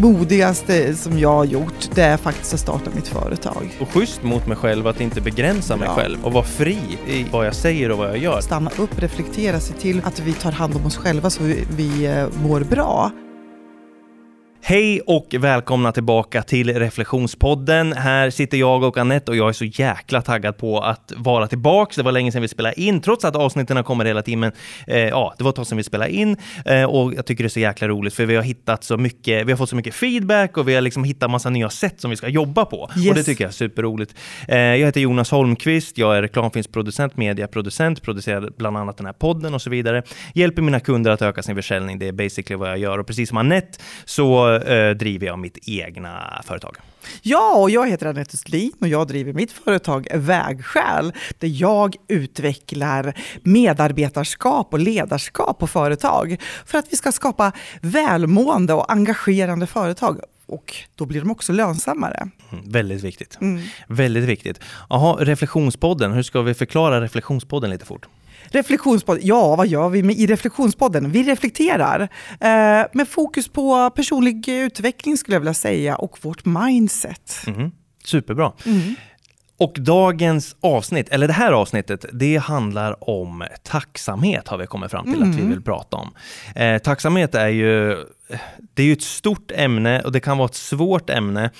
modigaste 0.00 0.94
som 0.96 1.18
jag 1.18 1.32
har 1.32 1.44
gjort, 1.44 1.88
det 1.94 2.02
är 2.02 2.16
faktiskt 2.16 2.54
att 2.54 2.60
starta 2.60 2.90
mitt 2.94 3.08
företag. 3.08 3.78
Och 3.80 3.88
schysst 3.88 4.22
mot 4.22 4.46
mig 4.46 4.56
själv 4.56 4.86
att 4.86 5.00
inte 5.00 5.20
begränsa 5.20 5.76
mig 5.76 5.88
Ja. 5.88 5.94
själv 5.94 6.24
och 6.24 6.32
vara 6.32 6.44
fri 6.44 6.78
i 7.06 7.26
vad 7.32 7.46
jag 7.46 7.54
säger 7.54 7.90
och 7.90 7.98
vad 7.98 8.08
jag 8.08 8.18
gör. 8.18 8.40
Stanna 8.40 8.70
upp, 8.78 8.98
reflektera, 8.98 9.60
se 9.60 9.72
till 9.74 10.00
att 10.04 10.20
vi 10.20 10.32
tar 10.32 10.52
hand 10.52 10.76
om 10.76 10.86
oss 10.86 10.96
själva 10.96 11.30
så 11.30 11.42
vi, 11.42 11.64
vi 11.76 12.06
eh, 12.06 12.26
mår 12.42 12.60
bra. 12.60 13.10
Hej 14.70 15.00
och 15.00 15.34
välkomna 15.38 15.92
tillbaka 15.92 16.42
till 16.42 16.78
Reflektionspodden. 16.78 17.92
Här 17.92 18.30
sitter 18.30 18.56
jag 18.58 18.82
och 18.82 18.98
Annette 18.98 19.30
och 19.30 19.36
jag 19.36 19.48
är 19.48 19.52
så 19.52 19.64
jäkla 19.64 20.22
taggad 20.22 20.56
på 20.56 20.80
att 20.80 21.12
vara 21.16 21.46
tillbaks. 21.46 21.96
Det 21.96 22.02
var 22.02 22.12
länge 22.12 22.32
sedan 22.32 22.42
vi 22.42 22.48
spelade 22.48 22.80
in, 22.80 23.00
trots 23.00 23.24
att 23.24 23.36
avsnitten 23.36 23.84
kommer 23.84 24.04
hela 24.04 24.22
tiden. 24.22 24.52
Eh, 24.86 24.98
ja, 24.98 25.34
det 25.38 25.44
var 25.44 25.50
ett 25.50 25.56
tag 25.56 25.66
sedan 25.66 25.76
vi 25.76 25.82
spelade 25.84 26.10
in 26.10 26.36
eh, 26.64 26.84
och 26.84 27.14
jag 27.14 27.26
tycker 27.26 27.44
det 27.44 27.46
är 27.46 27.48
så 27.48 27.60
jäkla 27.60 27.88
roligt 27.88 28.14
för 28.14 28.26
vi 28.26 28.36
har 28.36 28.42
hittat 28.42 28.84
så 28.84 28.96
mycket, 28.96 29.46
vi 29.46 29.52
har 29.52 29.56
fått 29.56 29.68
så 29.68 29.76
mycket 29.76 29.94
feedback 29.94 30.56
och 30.56 30.68
vi 30.68 30.74
har 30.74 30.80
liksom 30.80 31.04
hittat 31.04 31.30
massa 31.30 31.50
nya 31.50 31.70
sätt 31.70 32.00
som 32.00 32.10
vi 32.10 32.16
ska 32.16 32.28
jobba 32.28 32.64
på. 32.64 32.80
Och 32.80 32.96
Yes. 32.96 33.14
det 33.14 33.22
tycker 33.22 33.44
jag 33.44 33.48
är 33.48 33.52
superroligt. 33.52 34.14
Eh, 34.48 34.58
jag 34.58 34.86
heter 34.86 35.00
Jonas 35.00 35.30
Holmqvist, 35.30 35.98
jag 35.98 36.16
är 36.16 36.22
reklamfilmsproducent, 36.22 37.16
mediaproducent, 37.16 38.02
producerar 38.02 38.50
bland 38.56 38.76
annat 38.76 38.96
den 38.96 39.06
här 39.06 39.12
podden 39.12 39.54
och 39.54 39.62
så 39.62 39.70
vidare. 39.70 40.02
Hjälper 40.34 40.62
mina 40.62 40.80
kunder 40.80 41.10
att 41.10 41.22
öka 41.22 41.42
sin 41.42 41.56
försäljning, 41.56 41.98
det 41.98 42.08
är 42.08 42.12
basically 42.12 42.56
vad 42.58 42.68
jag 42.68 42.78
gör. 42.78 42.98
Och 42.98 43.06
precis 43.06 43.28
som 43.28 43.38
Annette 43.38 43.78
så 44.04 44.59
eh, 44.62 44.90
driver 44.90 45.26
jag 45.26 45.38
mitt 45.38 45.58
egna 45.68 46.42
företag. 46.44 46.76
Ja, 47.22 47.54
och 47.56 47.70
jag 47.70 47.88
heter 47.88 48.06
Anette 48.06 48.34
Östlin 48.34 48.72
och 48.80 48.88
jag 48.88 49.06
driver 49.08 49.32
mitt 49.32 49.52
företag 49.52 50.08
Vägskäl 50.14 51.12
där 51.38 51.48
jag 51.48 51.96
utvecklar 52.08 53.14
medarbetarskap 53.42 54.72
och 54.72 54.78
ledarskap 54.78 55.58
på 55.58 55.66
företag 55.66 56.36
för 56.66 56.78
att 56.78 56.86
vi 56.90 56.96
ska 56.96 57.12
skapa 57.12 57.52
välmående 57.80 58.74
och 58.74 58.92
engagerande 58.92 59.66
företag. 59.66 60.20
Och 60.46 60.74
då 60.94 61.06
blir 61.06 61.20
de 61.20 61.30
också 61.30 61.52
lönsammare. 61.52 62.30
Mm, 62.52 62.70
väldigt 62.70 63.02
viktigt. 63.02 63.38
Mm. 63.40 63.62
Väldigt 63.88 64.24
viktigt. 64.24 64.60
Jaha, 64.88 65.16
Reflektionspodden, 65.20 66.12
hur 66.12 66.22
ska 66.22 66.42
vi 66.42 66.54
förklara 66.54 67.00
Reflektionspodden 67.00 67.70
lite 67.70 67.86
fort? 67.86 68.08
Reflektionspodden, 68.48 69.26
ja 69.26 69.56
vad 69.56 69.66
gör 69.66 69.88
vi 69.88 70.02
med, 70.02 70.16
i 70.16 70.26
Reflektionspodden? 70.26 71.10
Vi 71.10 71.22
reflekterar 71.22 72.00
eh, 72.40 72.86
med 72.92 73.08
fokus 73.08 73.48
på 73.48 73.90
personlig 73.90 74.48
utveckling 74.48 75.16
skulle 75.16 75.34
jag 75.34 75.40
vilja 75.40 75.54
säga 75.54 75.96
och 75.96 76.18
vårt 76.22 76.44
mindset. 76.44 77.32
Mhm, 77.46 77.72
Superbra. 78.04 78.52
Mm. 78.66 78.94
Och 79.58 79.74
dagens 79.78 80.56
avsnitt, 80.60 81.08
eller 81.08 81.26
det 81.26 81.32
här 81.32 81.52
avsnittet, 81.52 82.04
det 82.12 82.36
handlar 82.36 83.10
om 83.10 83.44
tacksamhet 83.62 84.48
har 84.48 84.58
vi 84.58 84.66
kommit 84.66 84.90
fram 84.90 85.04
till 85.12 85.22
att 85.22 85.28
vi 85.28 85.32
Mm. 85.40 85.48
vill 85.50 85.62
prata 85.62 85.96
om. 85.96 86.10
Eh, 86.54 86.78
tacksamhet 86.78 87.34
är 87.34 87.48
ju, 87.48 87.96
det 88.74 88.82
är 88.82 88.86
ju 88.86 88.92
ett 88.92 89.02
stort 89.02 89.50
ämne 89.54 90.00
och 90.00 90.12
det 90.12 90.20
kan 90.20 90.38
vara 90.38 90.48
ett 90.48 90.54
svårt 90.54 91.10
ämne 91.10 91.50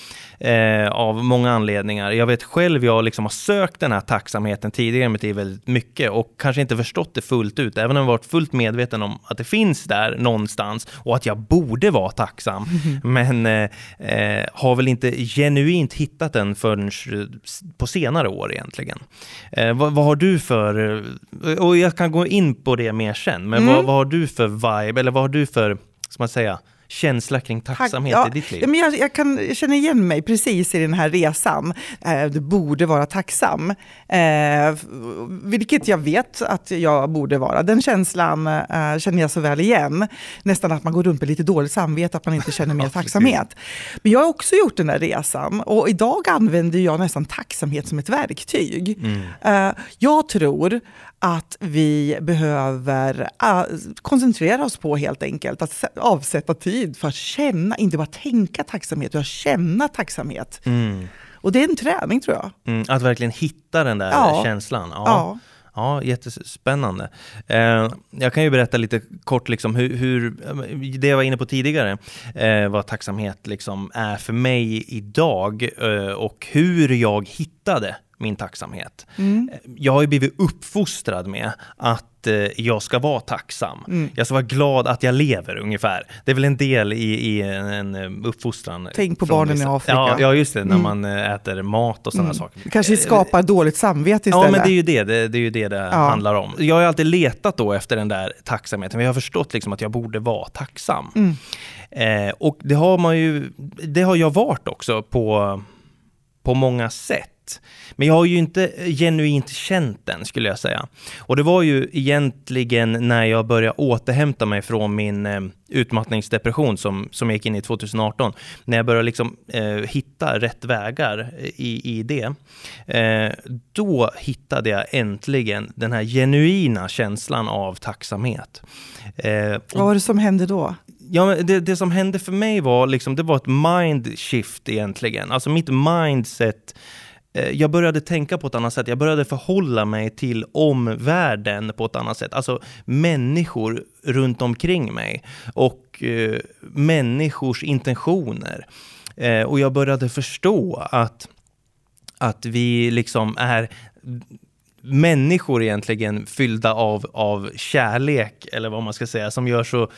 eh, 0.40 0.88
av 0.88 1.24
många 1.24 1.50
anledningar. 1.50 2.10
Jag 2.10 2.26
vet 2.26 2.42
själv, 2.42 2.84
jag 2.84 3.04
liksom 3.04 3.24
har 3.24 3.30
sökt 3.30 3.80
den 3.80 3.92
här 3.92 4.00
tacksamheten 4.00 4.70
tidigare 4.70 5.04
i 5.04 5.08
mitt 5.08 5.22
liv 5.22 5.36
väldigt 5.36 5.66
mycket 5.66 6.10
och 6.10 6.34
kanske 6.38 6.62
inte 6.62 6.76
förstått 6.76 7.14
det 7.14 7.20
fullt 7.20 7.58
ut, 7.58 7.78
även 7.78 7.90
om 7.96 8.00
jag 8.00 8.04
varit 8.06 8.26
fullt 8.26 8.52
medveten 8.52 9.02
om 9.02 9.18
att 9.24 9.38
det 9.38 9.44
finns 9.44 9.84
där 9.84 10.16
någonstans 10.18 10.88
och 10.96 11.16
att 11.16 11.26
jag 11.26 11.38
borde 11.38 11.90
vara 11.90 12.10
tacksam. 12.10 12.66
Men 13.04 13.46
eh, 13.46 13.70
eh, 13.98 14.46
har 14.54 14.76
väl 14.76 14.88
inte 14.88 15.12
genuint 15.24 15.92
hittat 15.94 16.32
den 16.32 16.54
förrän 16.54 16.90
på 17.78 17.86
senare 17.86 18.28
år 18.28 18.52
egentligen. 18.52 18.98
Eh, 19.52 19.72
vad, 19.76 19.92
vad 19.92 20.04
har 20.04 20.16
du 20.16 20.38
för, 20.38 21.02
och 21.58 21.76
jag 21.76 21.96
kan 21.96 22.12
gå 22.12 22.26
in 22.26 22.54
på 22.54 22.76
det 22.76 22.92
mer 22.92 23.14
sen, 23.14 23.48
men 23.48 23.60
Mm. 23.62 23.74
vad, 23.74 23.84
vad 23.84 23.94
har 23.94 24.04
du 24.04 24.26
för 24.26 24.48
vibe, 24.48 25.00
eller 25.00 25.10
vad 25.10 25.22
har 25.22 25.28
du 25.28 25.46
för, 25.46 25.76
ska 26.10 26.22
man 26.22 26.28
säga, 26.28 26.58
känsla 26.90 27.40
kring 27.40 27.60
Tack- 27.60 27.78
tacksamhet 27.78 28.12
ja, 28.12 28.26
i 28.28 28.30
ditt 28.30 28.50
liv? 28.50 28.60
Ja, 28.62 28.66
men 28.68 28.80
jag, 28.80 28.98
jag, 28.98 29.12
kan, 29.12 29.38
jag 29.48 29.56
känner 29.56 29.76
igen 29.76 30.08
mig 30.08 30.22
precis 30.22 30.74
i 30.74 30.78
den 30.78 30.94
här 30.94 31.10
resan. 31.10 31.74
Eh, 32.04 32.24
du 32.24 32.40
borde 32.40 32.86
vara 32.86 33.06
tacksam. 33.06 33.70
Eh, 34.08 34.74
vilket 35.42 35.88
jag 35.88 35.98
vet 35.98 36.42
att 36.42 36.70
jag 36.70 37.10
borde 37.10 37.38
vara. 37.38 37.62
Den 37.62 37.82
känslan 37.82 38.46
eh, 38.46 38.98
känner 38.98 39.20
jag 39.20 39.30
så 39.30 39.40
väl 39.40 39.60
igen. 39.60 40.06
Nästan 40.42 40.72
att 40.72 40.84
man 40.84 40.92
går 40.92 41.02
runt 41.02 41.20
med 41.20 41.28
lite 41.28 41.42
dåligt 41.42 41.72
samvete, 41.72 42.16
att 42.16 42.26
man 42.26 42.34
inte 42.34 42.52
känner 42.52 42.74
mer 42.80 42.88
tacksamhet. 42.88 43.56
Men 44.02 44.12
jag 44.12 44.20
har 44.20 44.26
också 44.28 44.54
gjort 44.56 44.76
den 44.76 44.86
där 44.86 44.98
resan 44.98 45.60
och 45.60 45.88
idag 45.88 46.28
använder 46.28 46.78
jag 46.78 47.00
nästan 47.00 47.24
tacksamhet 47.24 47.88
som 47.88 47.98
ett 47.98 48.08
verktyg. 48.08 48.98
Mm. 49.02 49.68
Eh, 49.68 49.74
Jag 49.98 50.28
tror 50.28 50.80
att 51.22 51.56
vi 51.60 52.18
behöver 52.20 53.28
eh, 53.42 53.62
koncentrera 54.02 54.64
oss 54.64 54.76
på 54.76 54.96
helt 54.96 55.22
enkelt 55.22 55.62
att 55.62 55.70
sä- 55.70 55.98
avsätta 56.00 56.54
tid 56.54 56.79
för 56.94 57.08
att 57.08 57.14
känna, 57.14 57.76
inte 57.76 57.96
bara 57.96 58.06
tänka 58.06 58.64
tacksamhet, 58.64 59.10
utan 59.10 59.24
känna 59.24 59.88
tacksamhet. 59.88 60.60
Mm. 60.64 61.08
Och 61.34 61.52
det 61.52 61.64
är 61.64 61.68
en 61.68 61.76
träning 61.76 62.20
tror 62.20 62.36
jag. 62.36 62.50
Mm, 62.66 62.84
att 62.88 63.02
verkligen 63.02 63.30
hitta 63.32 63.84
den 63.84 63.98
där 63.98 64.10
Ja. 64.10 64.40
känslan. 64.44 64.90
Ja. 64.94 65.02
Ja. 65.06 65.38
Ja, 65.74 66.02
jättespännande. 66.02 67.10
Eh, 67.46 67.88
jag 68.10 68.32
kan 68.32 68.42
ju 68.42 68.50
berätta 68.50 68.76
lite 68.76 69.00
kort 69.24 69.48
liksom 69.48 69.74
hur, 69.74 69.96
hur 69.96 70.30
det 70.98 71.08
jag 71.08 71.16
var 71.16 71.22
inne 71.22 71.36
på 71.36 71.46
tidigare, 71.46 71.98
eh, 72.34 72.68
vad 72.68 72.86
tacksamhet 72.86 73.46
liksom 73.46 73.90
är 73.94 74.16
för 74.16 74.32
mig 74.32 74.84
idag 74.96 75.68
eh, 75.78 76.12
och 76.12 76.46
hur 76.50 76.88
jag 76.92 77.28
hittade 77.28 77.96
min 78.20 78.36
tacksamhet. 78.36 79.06
Mm. 79.16 79.50
Eh, 79.52 79.58
Jag 79.76 79.92
har 79.92 80.00
ju 80.00 80.06
blivit 80.06 80.34
uppfostrad 80.40 81.26
med 81.26 81.52
att 81.76 82.26
eh, 82.26 82.34
jag 82.60 82.82
ska 82.82 82.98
vara 82.98 83.20
tacksam. 83.20 83.78
Mm. 83.88 84.10
Jag 84.14 84.26
ska 84.26 84.34
vara 84.34 84.42
glad 84.42 84.86
att 84.88 85.02
jag 85.02 85.14
lever 85.14 85.56
ungefär. 85.58 86.02
Det 86.24 86.30
är 86.30 86.34
väl 86.34 86.44
en 86.44 86.56
del 86.56 86.92
i, 86.92 86.96
i 87.14 87.42
en, 87.42 87.94
en 87.94 88.24
uppfostran. 88.24 88.88
Tänk 88.94 89.18
på 89.18 89.26
barnen 89.26 89.54
vissa- 89.56 89.68
i 89.68 89.76
Afrika. 89.76 89.92
Ja, 89.98 90.16
ja 90.20 90.34
just 90.34 90.54
det, 90.54 90.64
när 90.64 90.76
Mm. 90.76 90.82
man 91.00 91.04
eh, 91.18 91.30
äter 91.34 91.62
mat 91.62 92.06
och 92.06 92.12
sådana 92.12 92.28
Mm. 92.28 92.38
saker. 92.38 92.60
Det 92.64 92.70
kanske 92.70 92.92
Eh, 92.92 92.98
skapar 92.98 93.42
dåligt 93.42 93.76
samvete 93.76 94.28
istället. 94.28 94.46
Ja, 94.46 94.50
men 94.52 94.60
det 94.66 94.70
är 94.72 94.74
ju 94.74 94.82
det 94.82 95.04
det, 95.04 95.28
det, 95.28 95.38
är 95.38 95.40
ju 95.42 95.50
det, 95.50 95.68
det 95.68 95.80
handlar 95.80 96.34
om. 96.34 96.52
Jag 96.58 96.74
har 96.74 96.82
alltid 96.82 97.06
letat 97.06 97.56
då 97.56 97.72
efter 97.72 97.96
den 97.96 98.08
där 98.08 98.32
tacksamheten. 98.44 99.00
Vi 99.00 99.06
har 99.06 99.14
förstått 99.14 99.54
liksom 99.54 99.72
att 99.72 99.80
jag 99.80 99.90
borde 99.90 100.18
vara 100.18 100.48
tacksam. 100.48 101.06
Mm. 101.14 101.36
Eh, 102.28 102.34
och 102.38 102.58
det 102.62 102.74
har 102.74 102.98
man 102.98 103.18
ju, 103.18 103.52
det 103.88 104.02
har 104.02 104.16
jag 104.16 104.34
varit 104.34 104.68
också 104.68 105.02
på, 105.02 105.62
på 106.42 106.54
många 106.54 106.90
sätt. 106.90 107.26
Men 107.92 108.08
jag 108.08 108.14
har 108.14 108.24
ju 108.24 108.36
inte 108.36 108.72
genuint 108.98 109.48
känt 109.48 110.06
den 110.06 110.24
skulle 110.24 110.48
jag 110.48 110.58
säga. 110.58 110.86
Och 111.18 111.36
det 111.36 111.42
var 111.42 111.62
ju 111.62 111.88
egentligen 111.92 113.08
när 113.08 113.24
jag 113.24 113.46
började 113.46 113.74
återhämta 113.76 114.46
mig 114.46 114.62
från 114.62 114.94
min 114.94 115.26
eh, 115.26 115.40
utmattningsdepression 115.68 116.78
som, 116.78 117.08
som 117.12 117.30
jag 117.30 117.34
gick 117.36 117.46
in 117.46 117.56
i 117.56 117.62
2018. 117.62 118.32
När 118.64 118.76
jag 118.76 118.86
började 118.86 119.04
liksom 119.04 119.36
eh, 119.48 119.64
hitta 119.64 120.38
rätt 120.38 120.64
vägar 120.64 121.30
i, 121.56 121.98
i 121.98 122.02
det. 122.02 122.32
Eh, 122.96 123.32
då 123.72 124.10
hittade 124.18 124.70
jag 124.70 124.84
äntligen 124.90 125.72
den 125.76 125.92
här 125.92 126.04
genuina 126.04 126.88
känslan 126.88 127.48
av 127.48 127.74
tacksamhet. 127.74 128.62
Eh, 129.16 129.60
Vad 129.74 129.84
var 129.84 129.94
det 129.94 130.00
som 130.00 130.18
hände 130.18 130.46
då? 130.46 130.74
Ja, 131.12 131.34
det, 131.42 131.60
det 131.60 131.76
som 131.76 131.90
hände 131.90 132.18
för 132.18 132.32
mig 132.32 132.60
var 132.60 132.86
liksom, 132.86 133.16
det 133.16 133.22
var 133.22 133.36
ett 133.36 133.46
mind 133.46 134.18
shift 134.18 134.68
egentligen. 134.68 135.32
Alltså 135.32 135.50
mitt 135.50 135.68
mindset, 135.68 136.74
eh, 136.74 137.09
Eh, 137.32 137.50
jag 137.50 137.70
började 137.70 138.00
tänka 138.00 138.38
på 138.38 138.46
ett 138.46 138.54
annat 138.54 138.72
sätt. 138.72 138.88
Jag 138.88 138.98
började 138.98 139.24
förhålla 139.24 139.84
mig 139.84 140.10
till 140.10 140.44
omvärlden 140.52 141.72
på 141.76 141.84
ett 141.84 141.96
annat 141.96 142.16
sätt. 142.18 142.34
Alltså 142.34 142.60
människor 142.84 143.84
runt 144.04 144.42
omkring 144.42 144.94
mig 144.94 145.24
och 145.54 146.02
eh, 146.02 146.40
människors 146.60 147.62
intentioner. 147.62 148.66
Eh, 149.16 149.42
och 149.42 149.60
jag 149.60 149.72
började 149.72 150.08
förstå 150.08 150.88
att, 150.90 151.28
att 152.18 152.46
vi 152.46 152.90
liksom 152.90 153.36
är 153.38 153.68
människor 154.80 155.62
egentligen 155.62 156.26
fyllda 156.26 156.74
av, 156.74 157.06
av 157.12 157.50
kärlek, 157.56 158.46
eller 158.52 158.68
vad 158.68 158.82
man 158.82 158.92
ska 158.92 159.06
säga, 159.06 159.30
som 159.30 159.48
gör 159.48 159.64
så, 159.64 159.90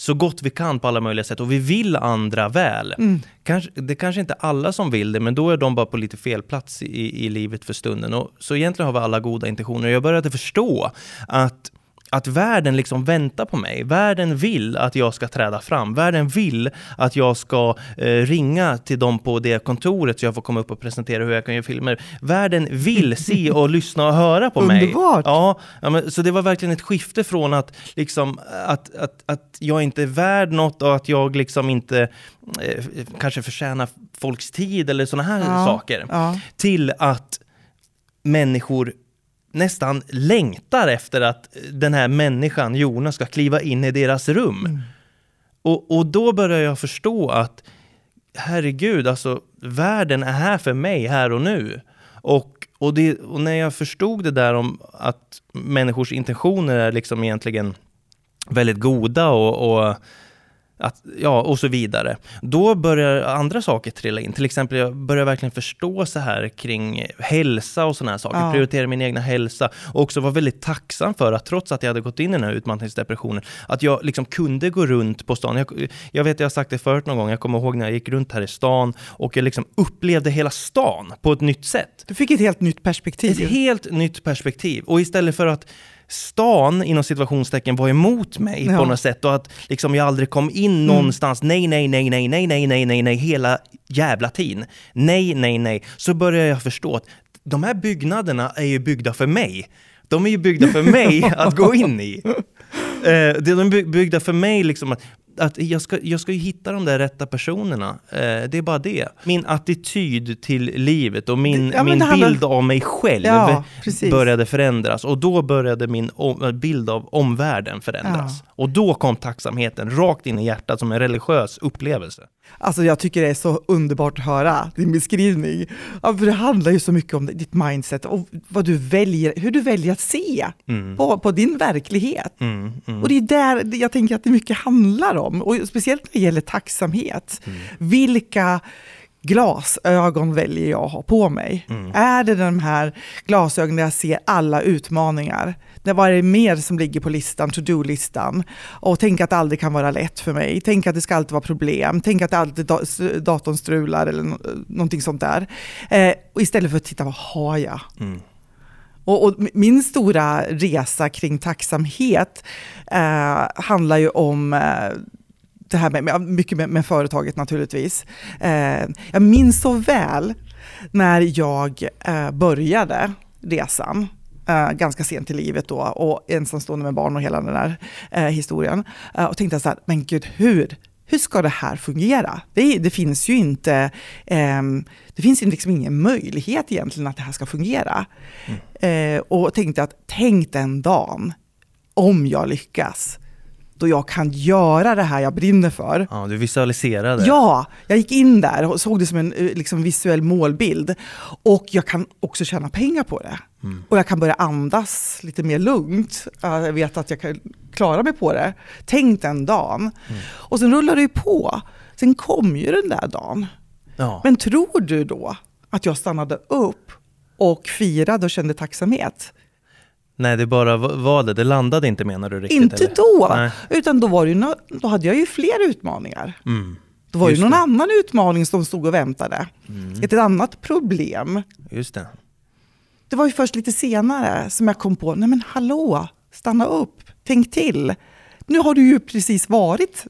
så 0.00 0.14
gott 0.14 0.42
vi 0.42 0.50
kan 0.50 0.78
på 0.78 0.88
alla 0.88 1.00
möjliga 1.00 1.24
sätt 1.24 1.40
och 1.40 1.52
vi 1.52 1.58
vill 1.58 1.96
andra 1.96 2.48
väl. 2.48 2.94
Mm. 2.98 3.20
Kanske, 3.42 3.70
det 3.74 3.94
kanske 3.94 4.20
inte 4.20 4.34
alla 4.34 4.72
som 4.72 4.90
vill 4.90 5.12
det, 5.12 5.20
men 5.20 5.34
då 5.34 5.50
är 5.50 5.56
de 5.56 5.74
bara 5.74 5.86
på 5.86 5.96
lite 5.96 6.16
fel 6.16 6.42
plats 6.42 6.82
i, 6.82 7.26
i 7.26 7.28
livet 7.28 7.64
för 7.64 7.72
stunden. 7.72 8.14
Och, 8.14 8.30
så 8.38 8.56
egentligen 8.56 8.86
har 8.86 8.92
vi 8.92 8.98
alla 8.98 9.20
goda 9.20 9.48
intentioner. 9.48 9.88
Jag 9.88 10.02
började 10.02 10.30
förstå 10.30 10.90
att 11.28 11.72
att 12.10 12.26
världen 12.26 12.76
liksom 12.76 13.04
väntar 13.04 13.44
på 13.44 13.56
mig. 13.56 13.84
Världen 13.84 14.36
vill 14.36 14.76
att 14.76 14.94
jag 14.94 15.14
ska 15.14 15.28
träda 15.28 15.60
fram. 15.60 15.94
Världen 15.94 16.28
vill 16.28 16.70
att 16.96 17.16
jag 17.16 17.36
ska 17.36 17.74
eh, 17.96 18.06
ringa 18.06 18.78
till 18.78 18.98
dem 18.98 19.18
på 19.18 19.38
det 19.38 19.64
kontoret 19.64 20.20
så 20.20 20.26
jag 20.26 20.34
får 20.34 20.42
komma 20.42 20.60
upp 20.60 20.70
och 20.70 20.80
presentera 20.80 21.24
hur 21.24 21.32
jag 21.32 21.44
kan 21.44 21.54
göra 21.54 21.62
filmer. 21.62 22.02
Världen 22.20 22.68
vill 22.70 23.16
se 23.16 23.50
och 23.50 23.68
lyssna 23.78 24.06
och 24.06 24.14
höra 24.14 24.50
på 24.50 24.60
mig. 24.60 24.82
Underbart! 24.82 25.26
Ja, 25.26 25.60
ja 25.82 25.90
men, 25.90 26.10
så 26.10 26.22
det 26.22 26.30
var 26.30 26.42
verkligen 26.42 26.72
ett 26.72 26.82
skifte 26.82 27.24
från 27.24 27.54
att, 27.54 27.72
liksom, 27.94 28.38
att, 28.66 28.94
att, 28.94 29.22
att 29.26 29.56
jag 29.58 29.82
inte 29.82 30.02
är 30.02 30.06
värd 30.06 30.52
något 30.52 30.82
och 30.82 30.96
att 30.96 31.08
jag 31.08 31.36
liksom 31.36 31.70
inte 31.70 32.08
eh, 32.62 32.84
kanske 33.18 33.42
förtjänar 33.42 33.88
folks 34.20 34.50
tid 34.50 34.90
eller 34.90 35.06
sådana 35.06 35.28
här 35.28 35.40
Ja, 35.40 35.66
saker. 35.66 36.06
Ja. 36.08 36.40
Till 36.56 36.92
att 36.98 37.40
människor 38.22 38.92
nästan 39.52 40.02
längtar 40.08 40.88
efter 40.88 41.20
att 41.20 41.48
den 41.72 41.94
här 41.94 42.08
människan, 42.08 42.74
Jonas, 42.74 43.14
ska 43.14 43.26
kliva 43.26 43.60
in 43.60 43.84
i 43.84 43.90
deras 43.90 44.28
rum. 44.28 44.66
Mm. 44.66 44.80
Och, 45.62 45.98
och 45.98 46.06
då 46.06 46.32
börjar 46.32 46.58
jag 46.58 46.78
förstå 46.78 47.28
att 47.28 47.62
herregud, 48.34 49.06
alltså 49.06 49.40
världen 49.62 50.22
är 50.22 50.32
här 50.32 50.58
för 50.58 50.72
mig 50.72 51.06
här 51.06 51.32
och 51.32 51.40
nu. 51.40 51.80
Och, 52.22 52.66
och, 52.78 52.94
det, 52.94 53.18
och 53.18 53.40
när 53.40 53.54
jag 53.54 53.74
förstod 53.74 54.24
det 54.24 54.30
där 54.30 54.54
om 54.54 54.80
att 54.92 55.42
människors 55.52 56.12
intentioner 56.12 56.76
är 56.76 56.92
liksom 56.92 57.24
egentligen 57.24 57.74
väldigt 58.50 58.78
goda 58.78 59.28
och, 59.28 59.72
och 59.72 59.96
att, 60.78 61.02
ja, 61.18 61.42
och 61.42 61.58
så 61.58 61.68
vidare. 61.68 62.16
Då 62.42 62.74
börjar 62.74 63.22
andra 63.22 63.62
saker 63.62 63.90
trilla 63.90 64.20
in. 64.20 64.32
Till 64.32 64.44
exempel, 64.44 64.78
jag 64.78 64.96
börjar 64.96 65.24
verkligen 65.24 65.50
förstå 65.50 66.06
så 66.06 66.18
här 66.18 66.48
kring 66.48 67.06
hälsa 67.18 67.86
och 67.86 67.96
sådana 67.96 68.10
här 68.10 68.18
saker. 68.18 68.38
Ja. 68.40 68.52
Prioritera 68.52 68.86
min 68.86 69.02
egna 69.02 69.20
hälsa. 69.20 69.70
Och 69.92 70.02
också 70.02 70.20
vara 70.20 70.32
väldigt 70.32 70.62
tacksam 70.62 71.14
för 71.14 71.32
att 71.32 71.46
trots 71.46 71.72
att 71.72 71.82
jag 71.82 71.90
hade 71.90 72.00
gått 72.00 72.20
in 72.20 72.30
i 72.30 72.32
den 72.32 72.44
här 72.44 72.52
utmattningsdepressionen, 72.52 73.42
att 73.68 73.82
jag 73.82 74.04
liksom 74.04 74.24
kunde 74.24 74.70
gå 74.70 74.86
runt 74.86 75.26
på 75.26 75.36
stan. 75.36 75.56
Jag, 75.56 75.88
jag 76.12 76.24
vet, 76.24 76.40
jag 76.40 76.44
har 76.44 76.50
sagt 76.50 76.70
det 76.70 76.78
förut 76.78 77.06
någon 77.06 77.16
gång, 77.16 77.30
jag 77.30 77.40
kommer 77.40 77.58
ihåg 77.58 77.76
när 77.76 77.86
jag 77.86 77.92
gick 77.92 78.08
runt 78.08 78.32
här 78.32 78.42
i 78.42 78.48
stan 78.48 78.94
och 79.00 79.36
jag 79.36 79.42
liksom 79.42 79.64
upplevde 79.74 80.30
hela 80.30 80.50
stan 80.50 81.12
på 81.22 81.32
ett 81.32 81.40
nytt 81.40 81.64
sätt. 81.64 82.04
Du 82.06 82.14
fick 82.14 82.30
ett 82.30 82.40
helt 82.40 82.60
nytt 82.60 82.82
perspektiv. 82.82 83.30
Ett 83.30 83.50
helt 83.50 83.90
nytt 83.90 84.24
perspektiv. 84.24 84.84
Och 84.84 85.00
istället 85.00 85.36
för 85.36 85.46
att 85.46 85.66
stan 86.08 86.82
inom 86.82 87.04
situationstecken 87.04 87.76
var 87.76 87.88
emot 87.88 88.38
mig 88.38 88.66
ja. 88.66 88.78
på 88.78 88.84
något 88.84 89.00
sätt 89.00 89.24
och 89.24 89.34
att 89.34 89.50
liksom 89.68 89.94
jag 89.94 90.06
aldrig 90.06 90.30
kom 90.30 90.50
in 90.50 90.72
mm. 90.72 90.86
någonstans. 90.86 91.42
Nej, 91.42 91.66
nej, 91.66 91.88
nej, 91.88 92.10
nej, 92.10 92.28
nej, 92.28 92.46
nej, 92.46 92.66
nej, 92.66 92.86
nej, 92.86 93.02
nej, 93.02 93.14
hela 93.14 93.58
jävla 93.88 94.30
tiden. 94.30 94.64
Nej, 94.92 95.34
nej, 95.34 95.58
nej. 95.58 95.82
Så 95.96 96.14
började 96.14 96.48
jag 96.48 96.62
förstå 96.62 96.96
att 96.96 97.04
de 97.44 97.62
här 97.62 97.74
byggnaderna 97.74 98.50
är 98.50 98.64
ju 98.64 98.78
byggda 98.78 99.14
för 99.14 99.26
mig. 99.26 99.68
De 100.08 100.26
är 100.26 100.30
ju 100.30 100.38
byggda 100.38 100.68
för 100.68 100.82
mig 100.82 101.24
att 101.36 101.56
gå 101.56 101.74
in 101.74 102.00
i. 102.00 102.22
Eh, 103.04 103.42
de 103.42 103.60
är 103.60 103.84
byggda 103.84 104.20
för 104.20 104.32
mig 104.32 104.62
liksom 104.62 104.92
att 104.92 105.02
att 105.38 105.58
jag 105.58 105.82
ska, 105.82 105.98
jag 106.02 106.20
ska 106.20 106.32
ju 106.32 106.38
hitta 106.38 106.72
de 106.72 106.84
där 106.84 106.98
rätta 106.98 107.26
personerna. 107.26 107.98
Eh, 108.10 108.18
det 108.18 108.54
är 108.54 108.62
bara 108.62 108.78
det. 108.78 109.08
Min 109.24 109.46
attityd 109.46 110.42
till 110.42 110.62
livet 110.62 111.28
och 111.28 111.38
min, 111.38 111.72
ja, 111.74 111.82
min 111.82 112.00
handlar... 112.00 112.28
bild 112.28 112.44
av 112.44 112.64
mig 112.64 112.80
själv 112.80 113.24
ja, 113.24 113.64
började 114.10 114.46
förändras. 114.46 115.04
Och 115.04 115.18
då 115.18 115.42
började 115.42 115.86
min 115.86 116.10
om, 116.14 116.60
bild 116.60 116.90
av 116.90 117.08
omvärlden 117.12 117.80
förändras. 117.80 118.42
Ja. 118.46 118.52
Och 118.56 118.68
då 118.68 118.94
kom 118.94 119.16
tacksamheten 119.16 119.90
rakt 119.90 120.26
in 120.26 120.38
i 120.38 120.44
hjärtat 120.44 120.78
som 120.78 120.92
en 120.92 120.98
religiös 120.98 121.58
upplevelse. 121.58 122.22
Alltså 122.58 122.84
jag 122.84 122.98
tycker 122.98 123.22
det 123.22 123.28
är 123.28 123.34
så 123.34 123.62
underbart 123.68 124.18
att 124.18 124.24
höra 124.24 124.70
din 124.76 124.92
beskrivning. 124.92 125.66
Ja, 126.02 126.18
för 126.18 126.26
det 126.26 126.32
handlar 126.32 126.72
ju 126.72 126.80
så 126.80 126.92
mycket 126.92 127.14
om 127.14 127.26
ditt 127.26 127.54
mindset 127.54 128.04
och 128.04 128.28
vad 128.48 128.64
du 128.64 128.76
väljer, 128.76 129.32
hur 129.36 129.50
du 129.50 129.60
väljer 129.60 129.92
att 129.92 130.00
se 130.00 130.46
mm. 130.66 130.96
på, 130.96 131.18
på, 131.18 131.30
din 131.30 131.58
verklighet. 131.58 132.32
Mm, 132.40 132.72
mm. 132.86 133.02
Och 133.02 133.08
det 133.08 133.16
är 133.16 133.20
där 133.20 133.76
jag 133.76 133.92
tänker 133.92 134.14
att 134.14 134.24
det 134.24 134.30
mycket 134.30 134.56
handlar 134.56 135.16
om, 135.16 135.42
och 135.42 135.68
speciellt 135.68 136.02
när 136.04 136.12
det 136.12 136.24
gäller 136.24 136.40
tacksamhet. 136.40 137.40
Mm. 137.44 137.58
Vilka 137.78 138.60
glasögon 139.22 140.34
väljer 140.34 140.70
jag 140.70 140.84
att 140.84 140.92
ha 140.92 141.02
på 141.02 141.28
mig? 141.28 141.66
Mm. 141.68 141.90
Är 141.94 142.24
det 142.24 142.34
de 142.34 142.58
här 142.58 142.94
glasögonen 143.26 143.76
där 143.76 143.82
jag 143.82 143.92
ser 143.92 144.18
alla 144.26 144.60
utmaningar? 144.60 145.54
vad 145.92 146.08
är 146.08 146.12
det 146.12 146.22
mer 146.22 146.56
som 146.56 146.78
ligger 146.78 147.00
på 147.00 147.08
listan, 147.08 147.50
to-do-listan? 147.50 148.42
Och 148.60 148.98
tänk 148.98 149.20
att 149.20 149.30
det 149.30 149.36
aldrig 149.36 149.60
kan 149.60 149.72
vara 149.72 149.90
lätt 149.90 150.20
för 150.20 150.32
mig. 150.32 150.60
Tänk 150.60 150.86
att 150.86 150.94
det 150.94 151.00
ska 151.00 151.16
alltid 151.16 151.32
vara 151.32 151.40
problem. 151.40 152.00
Tänk 152.00 152.22
att 152.22 152.30
det 152.30 152.38
alltid 152.38 152.66
datorn 153.22 153.56
strular 153.56 154.06
eller 154.06 154.22
någonting 154.66 155.02
sånt 155.02 155.20
där. 155.20 155.46
Eh, 155.90 156.14
och 156.34 156.42
istället 156.42 156.70
för 156.70 156.76
att 156.76 156.84
titta, 156.84 157.04
vad 157.04 157.14
har 157.14 157.56
jag? 157.56 157.80
Mm. 158.00 158.20
Och, 159.04 159.24
och, 159.24 159.34
min 159.54 159.82
stora 159.82 160.42
resa 160.42 161.08
kring 161.08 161.38
tacksamhet 161.38 162.44
eh, 162.90 163.48
handlar 163.54 163.96
ju 163.96 164.08
om 164.08 164.52
eh, 164.52 164.60
det 165.70 165.76
här 165.76 165.90
med, 165.90 166.20
mycket 166.20 166.58
med, 166.58 166.68
med 166.68 166.86
företaget 166.86 167.36
naturligtvis. 167.36 168.06
Eh, 168.40 168.88
jag 169.12 169.22
minns 169.22 169.60
så 169.60 169.72
väl 169.72 170.34
när 170.90 171.38
jag 171.38 171.88
eh, 172.04 172.30
började 172.30 173.12
resan 173.42 174.08
Uh, 174.50 174.72
ganska 174.72 175.04
sent 175.04 175.30
i 175.30 175.34
livet 175.34 175.68
då 175.68 175.76
och 175.76 176.30
ensamstående 176.30 176.84
med 176.84 176.94
barn 176.94 177.16
och 177.16 177.22
hela 177.22 177.40
den 177.40 177.54
där 177.54 177.76
uh, 178.16 178.28
historien. 178.28 178.84
Uh, 179.18 179.24
och 179.24 179.36
tänkte 179.36 179.60
så 179.60 179.68
här, 179.68 179.78
men 179.86 180.04
gud, 180.04 180.26
hur, 180.36 180.76
hur 181.06 181.18
ska 181.18 181.42
det 181.42 181.48
här 181.48 181.76
fungera? 181.76 182.40
Det, 182.54 182.78
det 182.78 182.90
finns 182.90 183.28
ju 183.28 183.36
inte, 183.36 183.90
um, 184.60 184.84
det 185.14 185.22
finns 185.22 185.42
liksom 185.42 185.70
ingen 185.70 186.00
möjlighet 186.00 186.72
egentligen 186.72 187.06
att 187.06 187.16
det 187.16 187.22
här 187.22 187.32
ska 187.32 187.46
fungera. 187.46 188.06
Mm. 188.80 189.22
och 189.28 189.54
tänkte 189.54 189.82
att 189.82 189.92
tänk 190.06 190.52
den 190.52 190.82
dagen 190.82 191.32
om 191.94 192.26
jag 192.26 192.48
lyckas 192.48 193.18
då 193.78 193.88
jag 193.88 194.08
kan 194.08 194.30
göra 194.30 194.94
det 194.94 195.02
här 195.02 195.20
jag 195.20 195.34
brinner 195.34 195.70
för. 195.70 196.06
Ja, 196.10 196.26
du 196.26 196.36
visualiserade? 196.36 197.24
Ja, 197.26 197.66
jag 197.86 197.98
gick 197.98 198.12
in 198.12 198.40
där 198.40 198.64
och 198.64 198.80
såg 198.80 198.98
det 198.98 199.06
som 199.06 199.18
en 199.18 199.28
liksom, 199.28 199.82
visuell 199.82 200.22
målbild. 200.22 200.94
Och 201.42 201.64
jag 201.70 201.86
kan 201.86 202.06
också 202.20 202.44
tjäna 202.44 202.68
pengar 202.68 203.02
på 203.02 203.18
det. 203.18 203.38
Mm. 203.62 203.84
Och 203.88 203.98
jag 203.98 204.06
kan 204.06 204.20
börja 204.20 204.34
andas 204.34 205.20
lite 205.22 205.42
mer 205.42 205.58
lugnt. 205.58 206.26
Jag 206.40 206.72
vet 206.72 206.96
att 206.96 207.10
jag 207.10 207.20
kan 207.20 207.40
klara 207.72 208.02
mig 208.02 208.12
på 208.12 208.32
det. 208.32 208.54
Tänk 208.84 209.22
den 209.22 209.46
dagen. 209.46 209.80
Mm. 209.80 210.22
Och 210.26 210.58
sen 210.58 210.74
rullar 210.74 210.94
det 210.94 211.02
ju 211.02 211.08
på. 211.08 211.60
Sen 211.96 212.14
kom 212.14 212.56
ju 212.56 212.72
den 212.72 212.88
där 212.88 213.08
dagen. 213.08 213.46
Ja. 213.96 214.20
Men 214.24 214.36
tror 214.36 214.80
du 214.80 215.04
då 215.04 215.36
att 215.70 215.86
jag 215.86 215.96
stannade 215.96 216.34
upp 216.48 216.92
och 217.36 217.66
firade 217.66 218.26
och 218.26 218.30
kände 218.30 218.54
tacksamhet? 218.54 219.32
Nej, 220.20 220.36
det 220.36 220.46
bara 220.46 220.76
var 220.76 221.22
det. 221.22 221.34
Det 221.34 221.44
landade 221.44 221.88
inte 221.88 222.04
menar 222.04 222.30
du 222.30 222.40
riktigt? 222.40 222.62
Inte 222.62 222.84
eller? 222.84 222.94
då, 222.94 223.34
Nej. 223.36 223.50
utan 223.70 224.00
då, 224.00 224.06
var 224.06 224.26
det 224.26 224.34
no 224.34 224.54
då 224.68 224.88
hade 224.88 225.06
jag 225.06 225.16
ju 225.16 225.26
fler 225.26 225.68
utmaningar. 225.68 226.32
Mm. 226.46 226.76
Då 227.10 227.18
var 227.18 227.30
det 227.30 227.40
någon 227.40 227.50
det. 227.50 227.56
annan 227.56 227.88
utmaning 228.04 228.46
som 228.46 228.64
stod 228.64 228.86
och 228.86 228.94
väntade. 228.94 229.46
Mm. 229.68 230.02
Ett 230.02 230.12
annat 230.12 230.60
problem. 230.60 231.42
Just 231.70 231.94
det. 231.94 232.06
Det 233.08 233.16
var 233.16 233.26
ju 233.26 233.32
först 233.32 233.56
lite 233.56 233.72
senare 233.72 234.50
som 234.50 234.68
jag 234.68 234.78
kom 234.78 234.96
på, 234.96 235.14
nej 235.14 235.28
men 235.28 235.42
hallå, 235.46 236.08
stanna 236.32 236.64
upp, 236.64 237.02
tänk 237.24 237.50
till. 237.50 237.94
Nu 238.46 238.58
har 238.58 238.74
du 238.74 238.88
ju 238.88 239.00
precis 239.00 239.48
varit 239.48 240.06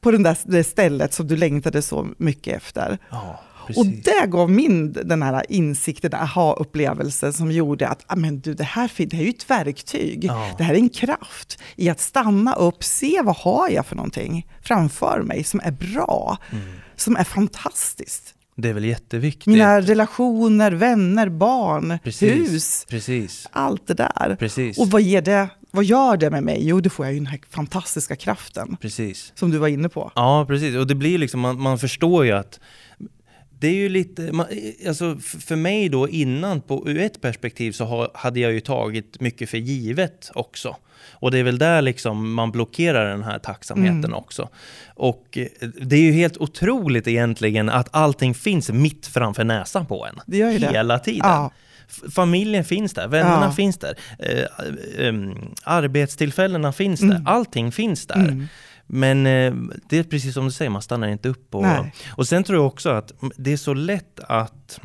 på 0.00 0.10
den 0.10 0.22
där, 0.22 0.38
det 0.44 0.64
stället 0.64 1.14
som 1.14 1.26
du 1.26 1.36
längtade 1.36 1.82
så 1.82 2.08
mycket 2.18 2.56
efter. 2.56 2.98
Ja. 3.10 3.40
Precis. 3.66 3.80
Och 3.80 3.86
det 3.86 4.26
gav 4.26 4.50
min 4.50 4.92
den 4.92 5.22
här 5.22 5.44
insikten, 5.48 6.14
aha-upplevelsen 6.14 7.32
som 7.32 7.52
gjorde 7.52 7.88
att 7.88 8.04
ah, 8.06 8.16
men 8.16 8.40
du, 8.40 8.54
det, 8.54 8.64
här, 8.64 8.90
det 8.96 9.16
här 9.16 9.22
är 9.22 9.26
ju 9.26 9.30
ett 9.30 9.50
verktyg. 9.50 10.24
Ja. 10.24 10.54
Det 10.58 10.64
här 10.64 10.74
är 10.74 10.78
en 10.78 10.88
kraft 10.88 11.58
i 11.76 11.88
att 11.88 12.00
stanna 12.00 12.54
upp, 12.54 12.84
se 12.84 13.20
vad 13.24 13.36
har 13.36 13.68
jag 13.68 13.86
för 13.86 13.96
någonting 13.96 14.46
framför 14.62 15.22
mig 15.22 15.44
som 15.44 15.60
är 15.64 15.70
bra, 15.70 16.38
mm. 16.52 16.64
som 16.96 17.16
är 17.16 17.24
fantastiskt. 17.24 18.34
Det 18.56 18.68
är 18.68 18.72
väl 18.72 18.84
jätteviktigt. 18.84 19.46
Mina 19.46 19.80
relationer, 19.80 20.72
vänner, 20.72 21.28
barn, 21.28 21.98
Precis. 22.04 22.30
hus. 22.32 22.86
Precis. 22.88 23.46
Allt 23.52 23.86
det 23.86 23.94
där. 23.94 24.36
Precis. 24.38 24.78
Och 24.78 24.88
vad, 24.88 25.02
ger 25.02 25.22
det, 25.22 25.48
vad 25.70 25.84
gör 25.84 26.16
det 26.16 26.30
med 26.30 26.42
mig? 26.42 26.58
Jo, 26.68 26.80
det 26.80 26.90
får 26.90 27.06
jag 27.06 27.12
ju 27.12 27.18
den 27.18 27.26
här 27.26 27.40
fantastiska 27.50 28.16
kraften. 28.16 28.76
Precis. 28.80 29.32
Som 29.34 29.50
du 29.50 29.58
var 29.58 29.68
inne 29.68 29.88
på. 29.88 30.12
Ja, 30.14 30.44
precis. 30.48 30.76
Och 30.76 30.86
det 30.86 30.94
blir 30.94 31.18
liksom, 31.18 31.40
man, 31.40 31.60
man 31.60 31.78
förstår 31.78 32.24
ju 32.24 32.32
att 32.32 32.60
det 33.60 33.68
är 33.68 33.74
ju 33.74 33.88
lite, 33.88 34.32
alltså 34.88 35.16
för 35.18 35.56
mig 35.56 35.88
då 35.88 36.08
innan, 36.08 36.60
på, 36.60 36.88
ur 36.88 36.98
ett 36.98 37.20
perspektiv 37.20 37.72
så 37.72 38.10
hade 38.14 38.40
jag 38.40 38.52
ju 38.52 38.60
tagit 38.60 39.20
mycket 39.20 39.50
för 39.50 39.58
givet 39.58 40.30
också. 40.34 40.76
Och 41.10 41.30
det 41.30 41.38
är 41.38 41.42
väl 41.42 41.58
där 41.58 41.82
liksom 41.82 42.32
man 42.34 42.50
blockerar 42.50 43.10
den 43.10 43.22
här 43.22 43.38
tacksamheten 43.38 44.04
mm. 44.04 44.14
också. 44.14 44.48
Och 44.94 45.38
eh, 45.38 45.68
det 45.82 45.96
är 45.96 46.00
ju 46.00 46.12
helt 46.12 46.36
otroligt 46.36 47.08
egentligen 47.08 47.68
att 47.68 47.88
allting 47.90 48.34
finns 48.34 48.70
mitt 48.70 49.06
framför 49.06 49.44
näsan 49.44 49.86
på 49.86 50.06
en. 50.06 50.20
Det 50.26 50.36
gör 50.36 50.50
ju 50.50 50.58
hela 50.58 50.94
det. 50.94 51.04
tiden. 51.04 51.30
Ja. 51.30 51.52
Familjen 52.14 52.64
finns 52.64 52.94
där, 52.94 53.08
vännerna 53.08 53.44
ja. 53.44 53.52
finns 53.52 53.78
där, 53.78 53.94
eh, 54.18 55.06
eh, 55.06 55.14
arbetstillfällena 55.62 56.72
finns 56.72 57.02
mm. 57.02 57.24
där, 57.24 57.32
allting 57.32 57.72
finns 57.72 58.06
där. 58.06 58.14
Mm. 58.14 58.48
Men 58.92 59.26
eh, 59.26 59.54
det 59.88 59.98
är 59.98 60.02
precis 60.02 60.34
som 60.34 60.44
du 60.44 60.50
säger, 60.50 60.70
man 60.70 60.82
stannar 60.82 61.08
inte 61.08 61.28
upp. 61.28 61.54
Och, 61.54 61.64
och 62.16 62.28
sen 62.28 62.44
tror 62.44 62.58
jag 62.58 62.66
också 62.66 62.88
att 62.90 63.12
det 63.36 63.52
är 63.52 63.56
så 63.56 63.74
lätt 63.74 64.20
att 64.20 64.80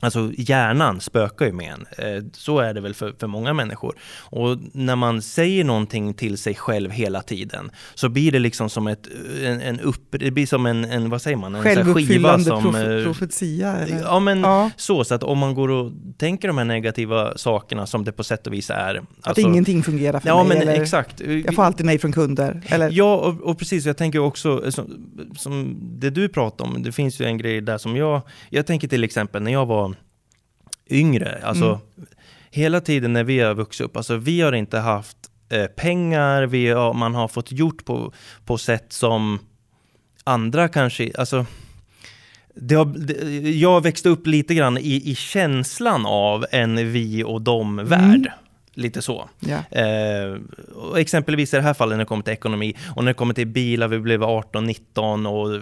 Alltså 0.00 0.30
hjärnan 0.38 1.00
spökar 1.00 1.46
ju 1.46 1.52
med 1.52 1.72
en. 1.72 1.86
Eh, 1.98 2.24
så 2.32 2.58
är 2.58 2.74
det 2.74 2.80
väl 2.80 2.94
för, 2.94 3.14
för 3.20 3.26
många 3.26 3.52
människor. 3.52 3.94
Och 4.20 4.58
när 4.72 4.96
man 4.96 5.22
säger 5.22 5.64
någonting 5.64 6.14
till 6.14 6.38
sig 6.38 6.54
själv 6.54 6.90
hela 6.90 7.22
tiden 7.22 7.70
så 7.94 8.08
blir 8.08 8.32
det 8.32 8.38
liksom 8.38 8.70
som 8.70 8.86
ett, 8.86 9.08
en, 9.42 9.60
en 9.60 9.80
upp, 9.80 10.02
det 10.10 10.30
blir 10.30 10.46
som 10.46 10.66
en, 10.66 10.84
en 10.84 11.10
vad 11.10 11.22
säger 11.22 11.36
man? 11.36 11.54
En 11.54 11.62
Självuppfyllande 11.62 12.44
som, 12.44 12.62
prof, 12.62 12.76
eh, 12.76 13.04
profetia? 13.04 13.76
Eller? 13.76 14.00
Ja, 14.02 14.20
men 14.20 14.40
ja. 14.40 14.70
så. 14.76 15.04
Så 15.04 15.14
att 15.14 15.22
om 15.22 15.38
man 15.38 15.54
går 15.54 15.70
och 15.70 15.92
tänker 16.18 16.48
de 16.48 16.58
här 16.58 16.64
negativa 16.64 17.38
sakerna 17.38 17.86
som 17.86 18.04
det 18.04 18.12
på 18.12 18.24
sätt 18.24 18.46
och 18.46 18.52
vis 18.52 18.70
är. 18.70 18.94
Att 18.94 19.04
alltså, 19.22 19.40
ingenting 19.40 19.82
fungerar 19.82 20.20
för 20.20 20.28
ja, 20.28 20.44
mig? 20.44 20.58
Men 20.58 20.68
exakt. 20.68 21.20
Jag 21.20 21.54
får 21.54 21.62
alltid 21.62 21.86
nej 21.86 21.98
från 21.98 22.12
kunder? 22.12 22.62
Eller? 22.66 22.90
Ja, 22.92 23.16
och, 23.16 23.40
och 23.40 23.58
precis. 23.58 23.86
Jag 23.86 23.96
tänker 23.96 24.18
också, 24.18 24.64
eh, 24.64 24.70
som, 24.70 24.86
som 25.36 25.78
det 25.80 26.10
du 26.10 26.28
pratar 26.28 26.64
om, 26.64 26.82
det 26.82 26.92
finns 26.92 27.20
ju 27.20 27.24
en 27.24 27.38
grej 27.38 27.60
där 27.60 27.78
som 27.78 27.96
jag, 27.96 28.20
jag 28.50 28.66
tänker 28.66 28.88
till 28.88 29.04
exempel 29.04 29.42
när 29.42 29.52
jag 29.52 29.66
var 29.66 29.95
yngre. 30.90 31.40
Alltså, 31.42 31.66
mm. 31.66 32.08
Hela 32.50 32.80
tiden 32.80 33.12
när 33.12 33.24
vi 33.24 33.40
har 33.40 33.54
vuxit 33.54 33.84
upp, 33.84 33.96
alltså, 33.96 34.16
vi 34.16 34.40
har 34.40 34.52
inte 34.52 34.78
haft 34.78 35.16
eh, 35.48 35.66
pengar, 35.66 36.42
vi 36.42 36.68
har, 36.68 36.94
man 36.94 37.14
har 37.14 37.28
fått 37.28 37.52
gjort 37.52 37.84
på, 37.84 38.12
på 38.44 38.58
sätt 38.58 38.92
som 38.92 39.38
andra 40.24 40.68
kanske, 40.68 41.12
alltså 41.18 41.46
det 42.54 42.74
har, 42.74 42.84
det, 42.84 43.40
jag 43.50 43.82
växte 43.82 44.08
upp 44.08 44.26
lite 44.26 44.54
grann 44.54 44.78
i, 44.78 45.10
i 45.10 45.14
känslan 45.14 46.06
av 46.06 46.46
en 46.50 46.92
vi 46.92 47.24
och 47.24 47.42
dem-värld. 47.42 48.32
Lite 48.76 49.02
så. 49.02 49.28
Ja. 49.40 49.78
Eh, 49.80 50.36
exempelvis 50.96 51.54
i 51.54 51.56
det 51.56 51.62
här 51.62 51.74
fallet 51.74 51.96
när 51.96 52.04
det 52.04 52.08
kommer 52.08 52.22
till 52.22 52.32
ekonomi 52.32 52.74
och 52.96 53.04
när 53.04 53.10
det 53.10 53.14
kommer 53.14 53.34
till 53.34 53.46
bilar, 53.46 53.88
vi 53.88 53.98
blev 53.98 54.22
18-19 54.22 55.26
och 55.28 55.54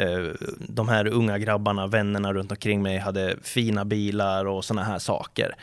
eh, 0.00 0.34
de 0.68 0.88
här 0.88 1.06
unga 1.06 1.38
grabbarna, 1.38 1.86
vännerna 1.86 2.32
runt 2.32 2.50
omkring 2.50 2.82
mig 2.82 2.98
hade 2.98 3.36
fina 3.42 3.84
bilar 3.84 4.44
och 4.44 4.64
sådana 4.64 4.84
här 4.84 4.98
saker. 4.98 5.54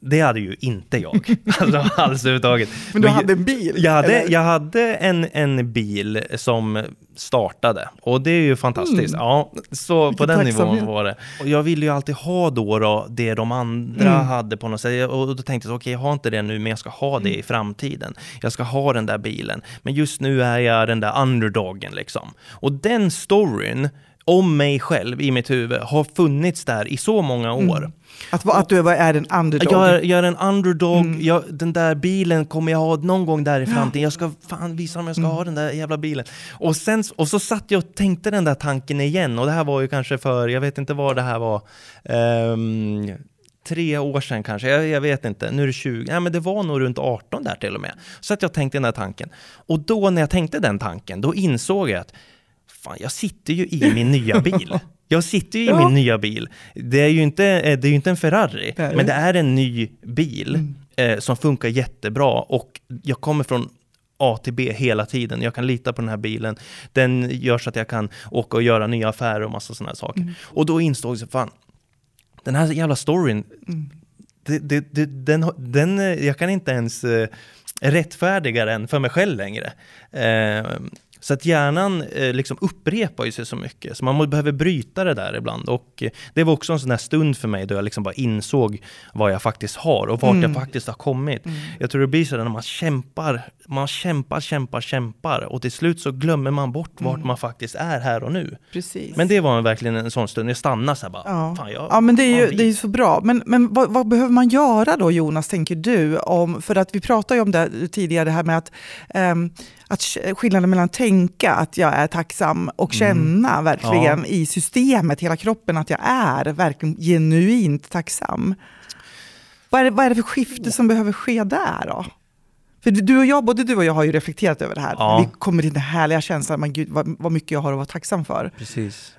Det 0.00 0.20
hade 0.20 0.40
ju 0.40 0.56
inte 0.60 0.98
jag, 0.98 1.36
alltså 1.60 1.78
alls 1.96 2.22
överhuvudtaget. 2.22 2.68
Men 2.92 3.02
du 3.02 3.08
Men 3.08 3.14
hade 3.14 3.32
en 3.32 3.44
bil? 3.44 3.74
jag 3.76 3.92
hade, 3.92 4.14
eller? 4.14 4.32
jag 4.32 4.42
hade 4.42 4.94
en, 4.94 5.26
en 5.32 5.72
bil 5.72 6.22
som 6.34 6.84
startade 7.16 7.88
och 8.02 8.20
det 8.20 8.30
är 8.30 8.40
ju 8.42 8.56
fantastiskt. 8.56 9.14
Mm. 9.14 9.26
Ja, 9.26 9.52
så 9.72 10.02
Vilken 10.04 10.16
på 10.16 10.26
den 10.26 10.44
tacksamhet. 10.46 10.74
nivån 10.74 10.94
var 10.94 11.04
det. 11.04 11.16
Och 11.40 11.48
jag 11.48 11.62
ville 11.62 11.86
ju 11.86 11.92
alltid 11.92 12.14
ha 12.14 12.50
då, 12.50 12.78
då 12.78 13.06
det 13.10 13.34
de 13.34 13.52
andra 13.52 14.10
Mm. 14.14 14.26
hade 14.26 14.56
på 14.56 14.68
något 14.68 14.80
sätt. 14.80 15.08
Och 15.10 15.36
då 15.36 15.42
tänkte 15.42 15.68
jag, 15.68 15.76
okej, 15.76 15.92
jag 15.92 16.00
har 16.00 16.12
inte 16.12 16.30
det 16.30 16.42
nu, 16.42 16.58
men 16.58 16.70
jag 16.70 16.78
ska 16.78 16.90
ha 16.90 17.18
det 17.18 17.28
Mm. 17.28 17.40
i 17.40 17.42
framtiden. 17.42 18.14
Jag 18.42 18.52
ska 18.52 18.62
ha 18.62 18.92
den 18.92 19.06
där 19.06 19.18
bilen. 19.18 19.62
Men 19.82 19.94
just 19.94 20.20
nu 20.20 20.42
är 20.42 20.58
jag 20.58 20.88
den 20.88 21.00
där 21.00 21.22
underdogen 21.22 21.92
liksom. 21.94 22.34
Och 22.50 22.72
den 22.72 23.10
storyn 23.10 23.88
om 24.28 24.56
mig 24.56 24.80
själv 24.80 25.20
i 25.20 25.30
mitt 25.30 25.50
huvud 25.50 25.80
har 25.80 26.04
funnits 26.16 26.64
där 26.64 26.88
i 26.88 26.96
så 26.96 27.22
många 27.22 27.52
år. 27.52 27.76
Mm. 27.76 27.92
Att, 28.30 28.48
att 28.48 28.68
du 28.68 28.88
är 28.90 29.14
en 29.14 29.26
underdog? 29.26 29.72
Jag 29.72 29.88
är, 29.88 30.02
jag 30.02 30.18
är 30.18 30.22
en 30.22 30.36
underdog, 30.36 30.96
Mm. 31.06 31.20
jag, 31.22 31.42
den 31.50 31.72
där 31.72 31.94
bilen 31.94 32.46
kommer 32.46 32.72
jag 32.72 32.78
ha 32.78 32.96
någon 32.96 33.26
gång 33.26 33.44
där 33.44 33.60
i 33.60 33.66
framtiden. 33.66 34.02
Jag 34.02 34.12
ska 34.12 34.30
fan 34.48 34.76
visa 34.76 34.98
dem 34.98 35.06
jag 35.06 35.16
ska 35.16 35.24
Mm. 35.24 35.36
ha 35.36 35.44
den 35.44 35.54
där 35.54 35.70
jävla 35.70 35.98
bilen. 35.98 36.24
Och, 36.52 36.76
sen, 36.76 37.04
och 37.16 37.28
så 37.28 37.38
satt 37.38 37.64
jag 37.68 37.78
och 37.78 37.94
tänkte 37.94 38.30
den 38.30 38.44
där 38.44 38.54
tanken 38.54 39.00
igen 39.00 39.38
och 39.38 39.46
det 39.46 39.52
här 39.52 39.64
var 39.64 39.80
ju 39.80 39.88
kanske 39.88 40.18
för, 40.18 40.48
jag 40.48 40.60
vet 40.60 40.78
inte 40.78 40.94
vad 40.94 41.16
det 41.16 41.22
här 41.22 41.38
var, 41.38 41.62
ehm, 42.04 43.10
tre 43.68 43.98
år 43.98 44.20
sedan 44.20 44.42
kanske, 44.42 44.68
jag, 44.68 44.86
jag 44.88 45.00
vet 45.00 45.24
inte, 45.24 45.50
nu 45.50 45.62
är 45.62 45.66
det 45.66 45.72
20, 45.72 46.04
nej 46.10 46.20
men 46.20 46.32
det 46.32 46.40
var 46.40 46.62
nog 46.62 46.80
runt 46.80 46.98
18 46.98 47.44
där 47.44 47.54
till 47.54 47.74
och 47.74 47.80
med. 47.80 47.92
Så 48.20 48.34
att 48.34 48.42
jag 48.42 48.52
tänkte 48.52 48.76
den 48.78 48.82
där 48.82 48.92
tanken. 48.92 49.28
Och 49.66 49.80
då 49.80 50.10
när 50.10 50.22
jag 50.22 50.30
tänkte 50.30 50.58
den 50.58 50.78
tanken, 50.78 51.20
då 51.20 51.34
insåg 51.34 51.90
jag 51.90 52.00
att 52.00 52.12
fan, 52.86 52.96
jag 53.00 53.12
sitter 53.12 53.52
ju 53.52 53.66
i 53.66 53.92
min 53.94 54.10
nya 54.10 54.40
bil. 54.48 54.78
Jag 55.08 55.24
sitter 55.24 55.58
ju 55.58 55.64
i 55.64 55.68
Ja. 55.68 55.78
min 55.86 55.94
nya 55.94 56.18
bil. 56.18 56.48
Det 56.74 57.00
är 57.00 57.08
ju 57.08 57.22
inte, 57.22 57.44
eh, 57.46 57.78
det 57.78 57.88
är 57.88 57.90
ju 57.90 57.94
inte 57.94 58.10
en 58.10 58.16
Ferrari, 58.16 58.74
Nej. 58.76 58.96
men 58.96 59.06
det 59.06 59.12
är 59.12 59.34
en 59.34 59.54
ny 59.54 59.88
bil 60.02 60.54
Mm. 60.54 60.74
eh, 60.96 61.18
som 61.18 61.36
funkar 61.36 61.68
jättebra 61.68 62.32
och 62.40 62.80
jag 63.02 63.20
kommer 63.20 63.44
från 63.44 63.68
A 64.18 64.38
till 64.44 64.52
B 64.52 64.72
hela 64.76 65.06
tiden. 65.06 65.42
Jag 65.42 65.54
kan 65.54 65.66
lita 65.66 65.92
på 65.92 66.02
den 66.02 66.08
här 66.08 66.16
bilen. 66.16 66.56
Den 66.92 67.30
gör 67.32 67.58
så 67.58 67.68
att 67.70 67.76
jag 67.76 67.88
kan 67.88 68.08
åka 68.30 68.56
och 68.56 68.62
göra 68.62 68.86
nya 68.86 69.08
affärer 69.08 69.42
och 69.42 69.50
massa 69.50 69.74
sådana 69.74 69.94
saker. 69.94 70.20
Mm. 70.20 70.34
Och 70.42 70.66
då 70.66 70.80
insåg 70.80 71.16
jag, 71.16 71.30
fan, 71.30 71.50
den 72.44 72.54
här 72.54 72.72
jävla 72.72 72.96
storyn, 72.96 73.44
Mm. 73.68 73.90
det, 74.46 74.58
det, 74.58 74.84
det, 74.94 75.06
den, 75.06 75.50
den, 75.58 75.98
eh, 75.98 76.04
jag 76.26 76.38
kan 76.38 76.50
inte 76.50 76.70
ens 76.70 77.04
eh, 77.04 77.28
rättfärdiga 77.80 78.64
den 78.64 78.88
för 78.88 78.98
mig 78.98 79.10
själv 79.10 79.36
längre. 79.36 79.72
Eh, 80.12 80.66
så 81.26 81.34
att 81.34 81.44
hjärnan 81.46 82.02
eh, 82.02 82.32
liksom 82.34 82.56
upprepar 82.60 83.24
ju 83.24 83.32
sig 83.32 83.46
så 83.46 83.56
mycket, 83.56 83.96
så 83.96 84.04
man 84.04 84.30
behöver 84.30 84.52
bryta 84.52 85.04
det 85.04 85.14
där 85.14 85.36
ibland. 85.36 85.68
Och 85.68 86.02
eh, 86.02 86.10
det 86.34 86.44
var 86.44 86.52
också 86.52 86.72
en 86.72 86.80
sån 86.80 86.88
där 86.88 86.96
stund 86.96 87.36
för 87.36 87.48
mig 87.48 87.66
då 87.66 87.74
jag 87.74 87.84
liksom 87.84 88.02
bara 88.02 88.14
insåg 88.14 88.82
vad 89.14 89.32
jag 89.32 89.42
faktiskt 89.42 89.76
har 89.76 90.06
och 90.06 90.20
vart 90.20 90.30
Mm. 90.36 90.42
jag 90.52 90.62
faktiskt 90.62 90.86
har 90.86 90.94
kommit. 90.94 91.46
Mm. 91.46 91.58
Jag 91.80 91.90
tror 91.90 92.00
det 92.00 92.06
blir 92.06 92.24
så 92.24 92.36
där 92.36 92.44
när 92.44 92.50
man 92.50 92.62
kämpar, 92.62 93.42
man 93.68 93.86
kämpar, 93.86 94.40
kämpar, 94.40 94.80
kämpar 94.80 95.40
och 95.52 95.62
till 95.62 95.72
slut 95.72 96.00
så 96.00 96.12
glömmer 96.12 96.50
man 96.50 96.72
bort 96.72 96.92
vart 96.98 97.14
Mm. 97.14 97.26
man 97.26 97.36
faktiskt 97.36 97.74
är 97.74 98.00
här 98.00 98.22
och 98.24 98.32
nu. 98.32 98.56
Precis. 98.72 99.16
Men 99.16 99.28
det 99.28 99.40
var 99.40 99.62
verkligen 99.62 99.96
en 99.96 100.10
sån 100.10 100.28
stund, 100.28 100.50
jag 100.50 100.56
stannade 100.56 100.96
så 100.98 101.06
här 101.06 101.10
bara, 101.12 101.22
Ja. 101.26 101.70
jag 101.70 101.88
Ja, 101.90 102.00
men 102.00 102.16
det 102.16 102.22
är 102.22 102.50
ju 102.50 102.56
det 102.56 102.64
är 102.64 102.72
så 102.72 102.88
bra. 102.88 103.20
Men, 103.24 103.42
men 103.46 103.72
vad, 103.74 103.90
vad 103.92 104.08
behöver 104.08 104.32
man 104.32 104.48
göra 104.48 104.96
då, 104.96 105.10
Jonas, 105.10 105.48
tänker 105.48 105.74
du? 105.76 106.18
Om, 106.18 106.62
för 106.62 106.76
att 106.76 106.94
vi 106.94 107.00
pratade 107.00 107.38
ju 107.38 107.42
om 107.42 107.50
det 107.50 107.88
tidigare, 107.88 108.24
det 108.24 108.30
här 108.30 108.44
med 108.44 108.58
att, 108.58 108.72
ehm, 109.08 109.50
att 109.88 110.00
sk- 110.00 110.34
skillnaden 110.34 110.70
mellan 110.70 110.88
tänka 110.88 111.52
att 111.54 111.76
jag 111.78 111.94
är 111.94 112.06
tacksam 112.06 112.70
och 112.76 112.94
Mm. 112.94 112.98
känna 112.98 113.62
verkligen 113.62 114.26
i 114.26 114.46
systemet, 114.46 115.20
hela 115.20 115.36
kroppen, 115.36 115.76
att 115.76 115.90
jag 115.90 116.00
är 116.02 116.44
verkligen 116.52 116.96
genuint 116.96 117.90
tacksam. 117.90 118.54
Vad 119.70 119.80
är, 119.80 119.84
det, 119.84 119.90
vad 119.90 120.04
är 120.06 120.08
det 120.10 120.14
för 120.14 120.22
skifte 120.22 120.72
som 120.72 120.88
behöver 120.88 121.12
ske 121.12 121.44
där 121.44 121.84
då? 121.86 122.04
För 122.84 122.90
du 122.90 123.18
och 123.18 123.26
jag, 123.26 123.44
både 123.44 123.64
du 123.64 123.76
och 123.76 123.84
jag 123.84 123.92
har 123.92 124.04
ju 124.04 124.12
reflekterat 124.12 124.62
över 124.62 124.74
det 124.74 124.80
här. 124.80 124.94
Ja. 124.98 125.18
Vi 125.24 125.38
kommer 125.38 125.62
till 125.62 125.72
den 125.72 125.82
härliga 125.82 126.20
känslan, 126.20 126.60
men 126.60 126.72
gud 126.72 126.88
vad, 126.90 127.16
vad 127.18 127.32
mycket 127.32 127.50
jag 127.50 127.60
har 127.60 127.72
att 127.72 127.76
vara 127.76 127.86
tacksam 127.86 128.24
för. 128.24 128.52
Precis. 128.58 129.12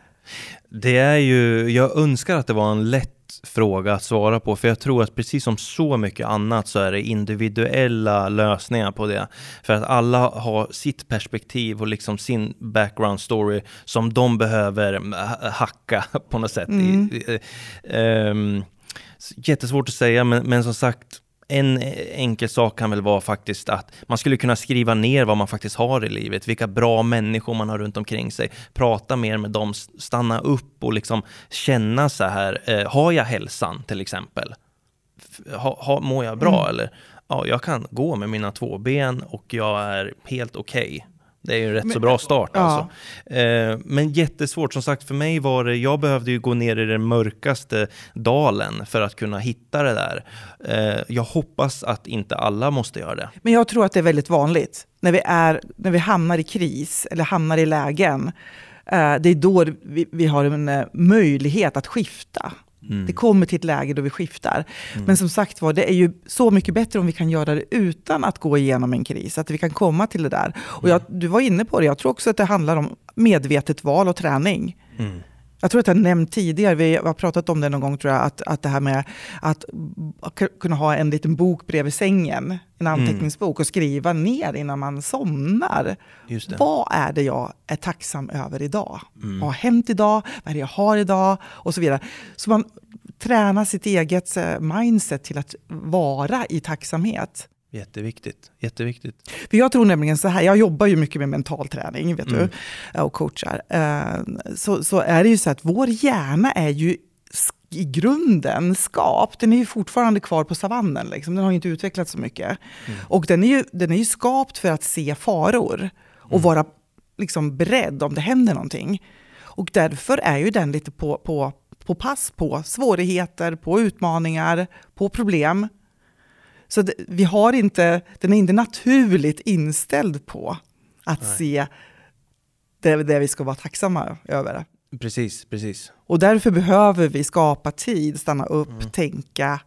Det 0.69 0.97
är 0.97 1.17
ju, 1.17 1.69
jag 1.69 1.97
önskar 1.97 2.35
att 2.35 2.47
det 2.47 2.53
var 2.53 2.71
en 2.71 2.89
lätt 2.91 3.16
fråga 3.43 3.93
att 3.93 4.03
svara 4.03 4.39
på, 4.39 4.55
för 4.55 4.67
jag 4.67 4.79
tror 4.79 5.03
att 5.03 5.15
precis 5.15 5.43
som 5.43 5.57
så 5.57 5.97
mycket 5.97 6.27
annat 6.27 6.67
så 6.67 6.79
är 6.79 6.91
det 6.91 7.01
individuella 7.01 8.29
lösningar 8.29 8.91
på 8.91 9.07
det. 9.07 9.27
För 9.63 9.73
att 9.73 9.83
alla 9.83 10.29
har 10.29 10.67
sitt 10.71 11.07
perspektiv 11.07 11.81
och 11.81 11.87
liksom 11.87 12.17
sin 12.17 12.53
background 12.59 13.19
story 13.19 13.61
som 13.85 14.13
de 14.13 14.37
behöver 14.37 14.93
ha- 14.93 15.49
hacka 15.49 16.05
på 16.29 16.39
något 16.39 16.51
sätt. 16.51 16.69
Mm. 16.69 17.09
I, 17.11 17.15
i, 17.15 17.39
ehm, 17.83 18.63
jättesvårt 19.35 19.89
att 19.89 19.95
säga, 19.95 20.23
men, 20.23 20.43
men 20.49 20.63
som 20.63 20.73
sagt, 20.73 21.21
en 21.47 21.81
enkel 22.11 22.49
sak 22.49 22.79
kan 22.79 22.89
väl 22.89 23.01
vara 23.01 23.21
faktiskt 23.21 23.69
att 23.69 23.91
man 24.07 24.17
skulle 24.17 24.37
kunna 24.37 24.55
skriva 24.55 24.93
ner 24.93 25.25
vad 25.25 25.37
man 25.37 25.47
faktiskt 25.47 25.75
har 25.75 26.05
i 26.05 26.09
livet, 26.09 26.47
vilka 26.47 26.67
bra 26.67 27.03
människor 27.03 27.53
man 27.53 27.69
har 27.69 27.77
runt 27.79 27.97
omkring 27.97 28.31
sig, 28.31 28.49
prata 28.73 29.15
mer 29.15 29.37
med 29.37 29.51
dem, 29.51 29.73
stanna 29.99 30.39
upp 30.39 30.83
och 30.83 30.93
liksom 30.93 31.21
känna 31.49 32.09
så 32.09 32.23
här, 32.23 32.61
eh, 32.65 32.91
har 32.91 33.11
jag 33.11 33.23
hälsan 33.23 33.83
till 33.83 34.01
exempel? 34.01 34.53
Ha, 35.55 35.77
ha, 35.83 35.99
mår 35.99 36.25
jag 36.25 36.37
bra 36.39 36.57
Mm. 36.59 36.69
eller? 36.69 36.91
Ja, 37.27 37.47
jag 37.47 37.61
kan 37.61 37.87
gå 37.91 38.15
med 38.15 38.29
mina 38.29 38.51
två 38.51 38.77
ben 38.77 39.21
och 39.21 39.53
jag 39.53 39.81
är 39.81 40.13
helt 40.23 40.55
okej. 40.55 41.07
Det 41.47 41.53
är 41.55 41.57
ju 41.57 41.67
en 41.67 41.73
rätt 41.73 41.81
så 41.81 41.87
Men- 41.87 42.01
bra 42.01 42.17
start 42.17 42.49
Ja. 42.53 42.59
alltså. 42.59 43.33
Eh, 43.35 43.77
men 43.85 44.11
jättesvårt, 44.13 44.73
som 44.73 44.81
sagt 44.81 45.03
för 45.03 45.13
mig 45.13 45.39
var 45.39 45.63
det, 45.63 45.75
jag 45.75 45.99
behövde 45.99 46.31
ju 46.31 46.39
gå 46.39 46.53
ner 46.53 46.79
i 46.79 46.85
den 46.85 47.03
mörkaste 47.03 47.87
dalen 48.13 48.85
för 48.85 49.01
att 49.01 49.15
kunna 49.15 49.39
hitta 49.39 49.83
det 49.83 49.93
där. 49.93 50.23
Eh, 50.67 51.03
jag 51.07 51.23
hoppas 51.23 51.83
att 51.83 52.07
inte 52.07 52.35
alla 52.35 52.71
måste 52.71 52.99
göra 52.99 53.15
det. 53.15 53.29
Men 53.41 53.53
jag 53.53 53.67
tror 53.67 53.85
att 53.85 53.91
det 53.91 53.99
är 53.99 54.03
väldigt 54.03 54.29
vanligt 54.29 54.87
när 55.01 55.11
vi, 55.11 55.21
är, 55.25 55.61
när 55.75 55.91
vi 55.91 55.97
hamnar 55.97 56.37
i 56.37 56.43
kris 56.43 57.07
eller 57.11 57.23
hamnar 57.23 57.57
i 57.57 57.65
lägen. 57.65 58.31
Eh, 58.85 59.15
det 59.19 59.29
är 59.29 59.35
då 59.35 59.65
vi, 59.83 60.05
vi 60.11 60.25
har 60.25 60.45
en 60.45 60.69
eh, 60.69 60.85
möjlighet 60.93 61.77
att 61.77 61.87
skifta. 61.87 62.51
Mm. 62.83 63.05
Det 63.05 63.13
kommer 63.13 63.45
till 63.45 63.55
ett 63.55 63.63
läge 63.63 63.93
då 63.93 64.01
vi 64.01 64.09
skiftar. 64.09 64.65
Men 65.05 65.17
som 65.17 65.29
sagt 65.29 65.61
var, 65.61 65.73
det 65.73 65.89
är 65.89 65.93
ju 65.93 66.11
så 66.25 66.51
mycket 66.51 66.73
bättre 66.73 66.99
om 66.99 67.05
vi 67.05 67.11
kan 67.11 67.29
göra 67.29 67.55
det 67.55 67.63
utan 67.71 68.23
att 68.23 68.39
gå 68.39 68.57
igenom 68.57 68.93
en 68.93 69.03
kris. 69.03 69.37
Att 69.37 69.51
vi 69.51 69.57
kan 69.57 69.69
komma 69.69 70.07
till 70.07 70.23
det 70.23 70.29
där. 70.29 70.53
Och 70.59 70.89
jag, 70.89 71.01
du 71.09 71.27
var 71.27 71.39
inne 71.39 71.65
på 71.65 71.79
det, 71.79 71.85
jag 71.85 71.97
tror 71.97 72.11
också 72.11 72.29
att 72.29 72.37
det 72.37 72.43
handlar 72.43 72.77
om 72.77 72.95
medvetet 73.15 73.83
val 73.83 74.07
och 74.07 74.15
träning. 74.15 74.75
Mm. 74.97 75.19
Jag 75.61 75.71
tror 75.71 75.79
att 75.79 75.87
jag 75.87 75.97
nämnt 75.97 76.31
tidigare, 76.31 76.75
vi 76.75 76.95
har 76.95 77.13
pratat 77.13 77.49
om 77.49 77.61
det 77.61 77.69
någon 77.69 77.81
gång 77.81 77.97
tror 77.97 78.13
jag, 78.13 78.23
att, 78.23 78.41
att 78.41 78.61
det 78.61 78.69
här 78.69 78.79
med 78.79 79.03
att 79.41 79.65
kunna 80.59 80.75
ha 80.75 80.95
en 80.95 81.09
liten 81.09 81.35
bok 81.35 81.67
bredvid 81.67 81.93
sängen, 81.93 82.57
en 82.79 82.87
anteckningsbok 82.87 83.59
och 83.59 83.67
skriva 83.67 84.13
ner 84.13 84.53
innan 84.53 84.79
man 84.79 85.01
somnar. 85.01 85.95
Vad 86.57 86.87
är 86.91 87.13
det 87.13 87.21
jag 87.21 87.53
är 87.67 87.75
tacksam 87.75 88.29
över 88.29 88.61
idag? 88.61 88.99
Mm. 89.23 89.39
Vad 89.39 89.49
har 89.49 89.53
hänt 89.53 89.89
idag? 89.89 90.21
Vad 90.43 90.51
är 90.51 90.53
det 90.53 90.59
jag 90.59 90.67
har 90.67 90.97
idag? 90.97 91.37
Och 91.43 91.73
så 91.73 91.81
vidare. 91.81 91.99
Så 92.35 92.49
man 92.49 92.63
tränar 93.19 93.65
sitt 93.65 93.85
eget 93.85 94.37
eh, 94.37 94.59
mindset 94.59 95.23
till 95.23 95.37
att 95.37 95.55
vara 95.67 96.45
i 96.49 96.59
tacksamhet. 96.59 97.49
Jätteviktigt. 97.71 98.51
Jätteviktigt. 98.59 99.29
För 99.49 99.57
jag 99.57 99.71
tror 99.71 99.85
nämligen 99.85 100.17
så 100.17 100.27
här, 100.27 100.41
jag 100.41 100.57
jobbar 100.57 100.87
ju 100.87 100.95
mycket 100.95 101.19
med 101.19 101.29
mental 101.29 101.67
träning 101.67 102.15
vet 102.15 102.27
Mm. 102.31 102.49
du, 102.93 103.01
och 103.01 103.13
coachar. 103.13 103.61
Eh, 103.69 104.53
Så, 104.55 104.83
så 104.83 104.99
är 104.99 105.23
det 105.23 105.29
ju 105.29 105.37
så 105.37 105.49
att 105.49 105.59
vår 105.65 105.87
hjärna 105.89 106.51
är 106.51 106.69
ju 106.69 106.97
i 107.69 107.83
grunden 107.85 108.75
skapt, 108.75 109.39
den 109.39 109.53
är 109.53 109.57
ju 109.57 109.65
fortfarande 109.65 110.19
kvar 110.19 110.43
på 110.43 110.55
savannen, 110.55 111.07
liksom. 111.07 111.35
den 111.35 111.43
har 111.45 111.51
inte 111.51 111.67
utvecklats 111.67 112.11
så 112.11 112.17
mycket. 112.17 112.57
Mm. 112.87 112.99
Och 113.07 113.25
den 113.27 113.43
är, 113.43 113.47
ju, 113.47 113.63
den 113.71 113.91
är 113.91 113.97
ju 113.97 114.05
skapt 114.05 114.57
för 114.57 114.71
att 114.71 114.83
se 114.83 115.15
faror 115.15 115.89
och 116.17 116.31
Mm. 116.31 116.41
vara 116.41 116.65
liksom 117.17 117.57
beredd 117.57 118.03
om 118.03 118.13
det 118.13 118.21
händer 118.21 118.53
någonting. 118.53 119.03
Och 119.39 119.69
därför 119.73 120.17
är 120.17 120.37
ju 120.37 120.49
den 120.49 120.71
lite 120.71 120.91
på, 120.91 121.17
på, 121.17 121.53
på 121.85 121.95
pass 121.95 122.31
på 122.35 122.63
svårigheter, 122.65 123.55
på 123.55 123.81
utmaningar, 123.81 124.67
på 124.95 125.09
problem. 125.09 125.67
Så 126.67 126.81
det, 126.81 126.93
vi 127.07 127.23
har 127.23 127.53
inte, 127.53 128.01
den 128.19 128.33
är 128.33 128.37
inte 128.37 128.53
naturligt 128.53 129.39
inställd 129.39 130.25
på 130.25 130.57
att 131.03 131.21
Nej. 131.21 131.37
se 131.37 131.67
det, 132.81 133.03
det 133.03 133.19
vi 133.19 133.27
ska 133.27 133.43
vara 133.43 133.55
tacksamma 133.55 134.17
över. 134.25 134.65
Precis, 134.99 135.45
precis. 135.45 135.91
Och 136.07 136.19
därför 136.19 136.51
behöver 136.51 137.07
vi 137.07 137.23
skapa 137.23 137.71
tid, 137.71 138.19
stanna 138.19 138.45
upp, 138.45 138.69
Mm. 138.69 138.89
tänka 138.91 139.59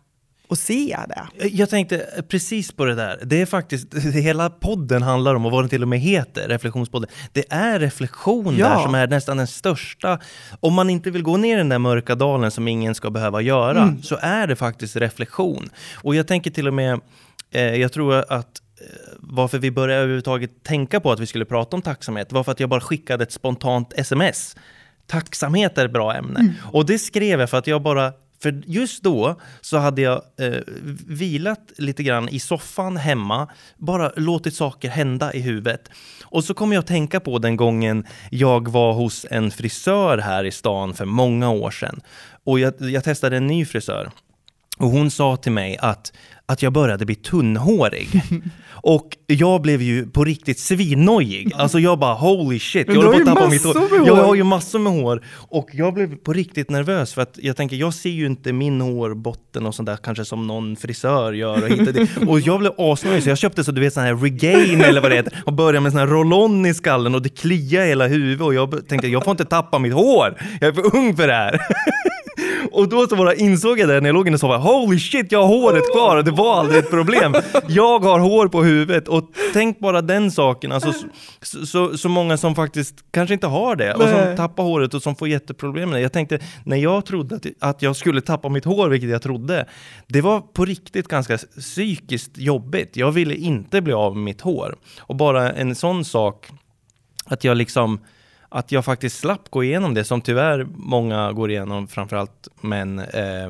och 0.51 0.59
se 0.59 0.97
det. 1.09 1.49
Jag 1.49 1.71
tänkte 1.71 2.25
precis 2.29 2.73
på 2.73 2.85
det 2.85 2.95
där. 2.95 3.21
Det 3.25 3.41
är 3.41 3.47
faktiskt, 3.47 3.95
hela 4.15 4.51
podden 4.51 5.03
handlar 5.03 5.35
om, 5.35 5.47
och 5.47 5.53
vad 5.53 5.63
den 5.63 5.69
till 5.69 5.83
och 5.83 5.89
med 5.89 6.01
heter, 6.01 6.49
Reflektionspodden. 6.49 7.11
Det 7.33 7.45
är 7.53 7.79
reflektion 7.79 8.57
Ja. 8.57 8.69
där 8.69 8.83
som 8.83 8.95
är 8.95 9.07
nästan 9.09 9.37
den 9.37 9.47
största. 9.47 10.19
Om 10.61 10.75
man 10.75 10.91
inte 10.91 11.11
vill 11.11 11.23
gå 11.23 11.37
ner 11.37 11.55
i 11.55 11.59
den 11.59 11.69
där 11.69 11.79
mörka 11.79 12.15
dalen 12.15 12.51
som 12.51 12.69
ingen 12.69 12.95
ska 12.95 13.11
behöva 13.11 13.41
göra, 13.41 13.83
Mm. 13.83 14.03
så 14.03 14.19
är 14.21 14.47
det 14.47 14.57
faktiskt 14.57 14.97
reflektion. 14.97 15.69
Och 15.95 16.15
jag 16.15 16.27
tänker 16.27 16.51
till 16.51 16.69
och 16.69 16.75
med, 16.75 17.01
eh, 17.51 17.63
jag 17.75 17.93
tror 17.93 18.15
att 18.15 18.33
eh, 18.81 18.87
varför 19.19 19.59
vi 19.59 19.71
började 19.71 20.01
överhuvudtaget 20.03 20.63
tänka 20.65 21.01
på 21.01 21.13
att 21.13 21.21
vi 21.21 21.27
skulle 21.27 21.45
prata 21.45 21.77
om 21.77 21.83
tacksamhet 21.83 22.33
var 22.33 22.45
för 22.45 22.53
att 22.53 22.61
jag 22.61 22.69
bara 22.69 22.81
skickade 22.81 23.23
ett 23.23 23.33
spontant 23.33 23.93
sms. 23.97 24.57
Tacksamhet 25.07 25.79
är 25.79 25.85
ett 25.85 25.93
bra 25.93 26.15
ämne. 26.15 26.55
Och 26.73 26.87
det 26.87 26.99
skrev 26.99 27.41
jag 27.41 27.51
för 27.51 27.59
att 27.59 27.67
jag 27.67 27.83
bara 27.83 28.13
för 28.43 28.63
just 28.67 29.03
då 29.03 29.41
så 29.61 29.79
hade 29.79 30.03
jag 30.03 30.23
eh, 30.41 30.61
vilat 31.07 31.73
lite 31.77 32.03
grann 32.03 32.29
i 32.29 32.41
soffan 32.41 32.97
hemma, 32.97 33.49
bara 33.77 34.13
låtit 34.17 34.55
saker 34.55 34.89
hända 34.89 35.33
i 35.35 35.41
huvudet. 35.41 35.91
Och 36.25 36.45
så 36.45 36.55
kom 36.55 36.73
jag 36.73 36.81
att 36.81 36.87
tänka 36.87 37.21
på 37.21 37.39
den 37.39 37.57
gången 37.57 38.07
jag 38.31 38.69
var 38.69 38.93
hos 38.93 39.27
en 39.31 39.51
frisör 39.51 40.19
här 40.19 40.45
i 40.45 40.51
stan 40.51 40.95
för 40.95 41.05
många 41.05 41.51
år 41.51 41.71
sedan. 41.71 42.01
Och 42.45 42.61
jag, 42.61 42.75
jag 42.79 43.05
testade 43.05 43.37
en 43.37 43.47
ny 43.47 43.65
frisör. 43.65 44.11
Och 44.81 44.91
hon 44.91 45.11
sa 45.11 45.37
till 45.37 45.53
mig 45.53 45.77
att, 45.81 46.13
att 46.47 46.63
jag 46.63 46.73
började 46.73 47.07
bli 47.07 47.15
tunnhårig. 47.15 48.23
Och 48.83 49.17
jag 49.27 49.63
blev 49.63 49.83
ju 49.83 50.07
på 50.07 50.25
riktigt 50.25 50.59
svinnojig. 50.59 51.53
Alltså 51.55 51.79
jag 51.79 51.99
bara 51.99 52.15
holy 52.15 52.59
shit, 52.59 52.87
jag 52.89 52.95
håller 52.95 53.09
på 53.09 53.13
har 53.13 53.15
att 53.15 53.21
ju 53.21 53.25
tappa 53.25 53.49
mitt 53.49 53.65
hår. 53.65 54.07
Jag 54.07 54.17
har 54.17 54.35
ju 54.35 54.43
massor 54.43 54.79
med 54.79 54.93
hår. 54.93 55.23
Och 55.33 55.69
jag 55.73 55.95
blev 55.95 56.17
på 56.17 56.33
riktigt 56.33 56.71
nervös 56.71 57.15
för 57.15 57.23
att 57.23 57.39
jag 57.43 57.57
tänker, 57.57 57.77
jag 57.77 57.95
ser 57.95 58.11
ju 58.11 58.27
inte 58.27 58.53
min 58.53 58.81
hårbotten 58.81 59.67
och 59.67 59.75
sånt 59.75 59.87
där 59.87 59.97
kanske 59.97 60.25
som 60.25 60.47
någon 60.47 60.77
frisör 60.77 61.33
gör. 61.33 61.63
Och, 61.63 61.69
hit 61.69 62.11
och, 62.29 62.41
jag 62.45 62.59
blev 62.59 62.73
asnöjd 62.79 63.23
så 63.23 63.29
jag 63.29 63.39
köpte 63.39 63.65
så 63.65 63.73
du 63.73 63.81
vet 63.81 63.93
sån 63.93 64.03
här 64.03 64.17
regain 64.17 64.81
eller 64.81 65.01
vad 65.01 65.11
det 65.11 65.17
heter 65.17 65.43
och 65.47 65.53
började 65.53 65.81
med 65.81 65.93
sån 65.93 66.01
här 66.01 66.07
roll-on 66.07 66.67
i 66.67 66.75
skallen 66.75 67.15
och 67.15 67.23
det 67.23 67.29
kliade 67.29 67.87
hela 67.87 68.07
huvudet 68.07 68.47
och 68.47 68.55
jag 68.55 68.89
tänkte 68.89 69.09
jag 69.09 69.25
får 69.25 69.31
inte 69.31 69.45
tappa 69.45 69.79
mitt 69.79 69.93
hår. 69.95 70.43
Jag 70.61 70.69
är 70.69 70.73
för 70.73 70.97
ung 70.97 71.17
för 71.17 71.27
det 71.27 71.35
här. 71.35 71.61
Och 72.73 72.89
då 72.89 73.07
så 73.07 73.17
bara 73.17 73.35
insåg 73.35 73.79
jag 73.79 73.89
det 73.89 74.01
när 74.01 74.09
jag 74.09 74.15
låg 74.15 74.27
inne 74.27 74.35
och 74.35 74.41
sa 74.41 74.57
holy 74.57 74.99
shit, 74.99 75.33
jag 75.33 75.43
har 75.43 75.49
håret 75.49 75.93
kvar 75.93 76.23
det 76.23 76.31
var 76.31 76.61
aldrig 76.61 76.79
ett 76.79 76.91
problem. 76.91 77.35
Jag 77.69 77.99
har 77.99 78.19
hår 78.19 78.49
på 78.49 78.63
huvudet 78.63 79.09
och 79.09 79.31
tänk 79.53 79.79
bara 79.79 80.03
den 80.03 80.31
saken, 80.31 80.73
alltså 80.73 80.93
så, 81.43 81.67
så, 81.67 81.99
så 81.99 82.09
många 82.09 82.37
som 82.37 82.55
faktiskt 82.55 83.05
kanske 83.11 83.35
inte 83.35 83.47
har 83.47 83.77
det 83.77 83.95
och 83.95 84.03
som 84.03 84.37
tappar 84.37 84.63
håret 84.63 84.95
och 84.95 85.03
som 85.03 85.17
får 85.17 85.29
jätteproblem 85.29 85.91
med 85.91 85.99
det. 85.99 86.03
Jag 86.03 86.13
tänkte, 86.13 86.39
när 86.65 86.77
jag 86.77 87.07
trodde 87.07 87.37
att, 87.37 87.47
att 87.61 87.83
jag 87.83 87.97
skulle 87.97 88.21
tappa 88.21 88.49
mitt 88.49 88.65
hår, 88.65 88.89
vilket 88.89 89.11
jag 89.11 89.23
trodde, 89.23 89.67
det 90.07 90.21
var 90.21 90.41
på 90.41 90.65
riktigt 90.65 91.09
ganska 91.09 91.39
psykiskt 91.39 92.39
jobbigt. 92.39 92.97
Jag 92.97 93.13
ville 93.13 93.35
inte 93.35 93.81
bli 93.81 93.93
av 93.93 94.17
med 94.17 94.25
mitt 94.25 94.41
hår. 94.41 94.77
Och 94.99 95.17
bara 95.17 95.53
en 95.53 95.75
sån 95.75 96.05
sak, 96.05 96.49
att 97.25 97.45
jag 97.45 97.57
liksom 97.57 98.01
att 98.51 98.73
jag 98.73 98.85
faktiskt 98.85 99.19
slapp 99.19 99.51
gå 99.51 99.65
igenom 99.65 99.95
det 99.95 100.05
som 100.05 100.21
tyvärr 100.21 100.67
många 100.75 101.33
går 101.33 101.51
igenom, 101.51 101.89
framförallt 101.89 102.49
män. 102.61 102.99
Eh, 102.99 103.47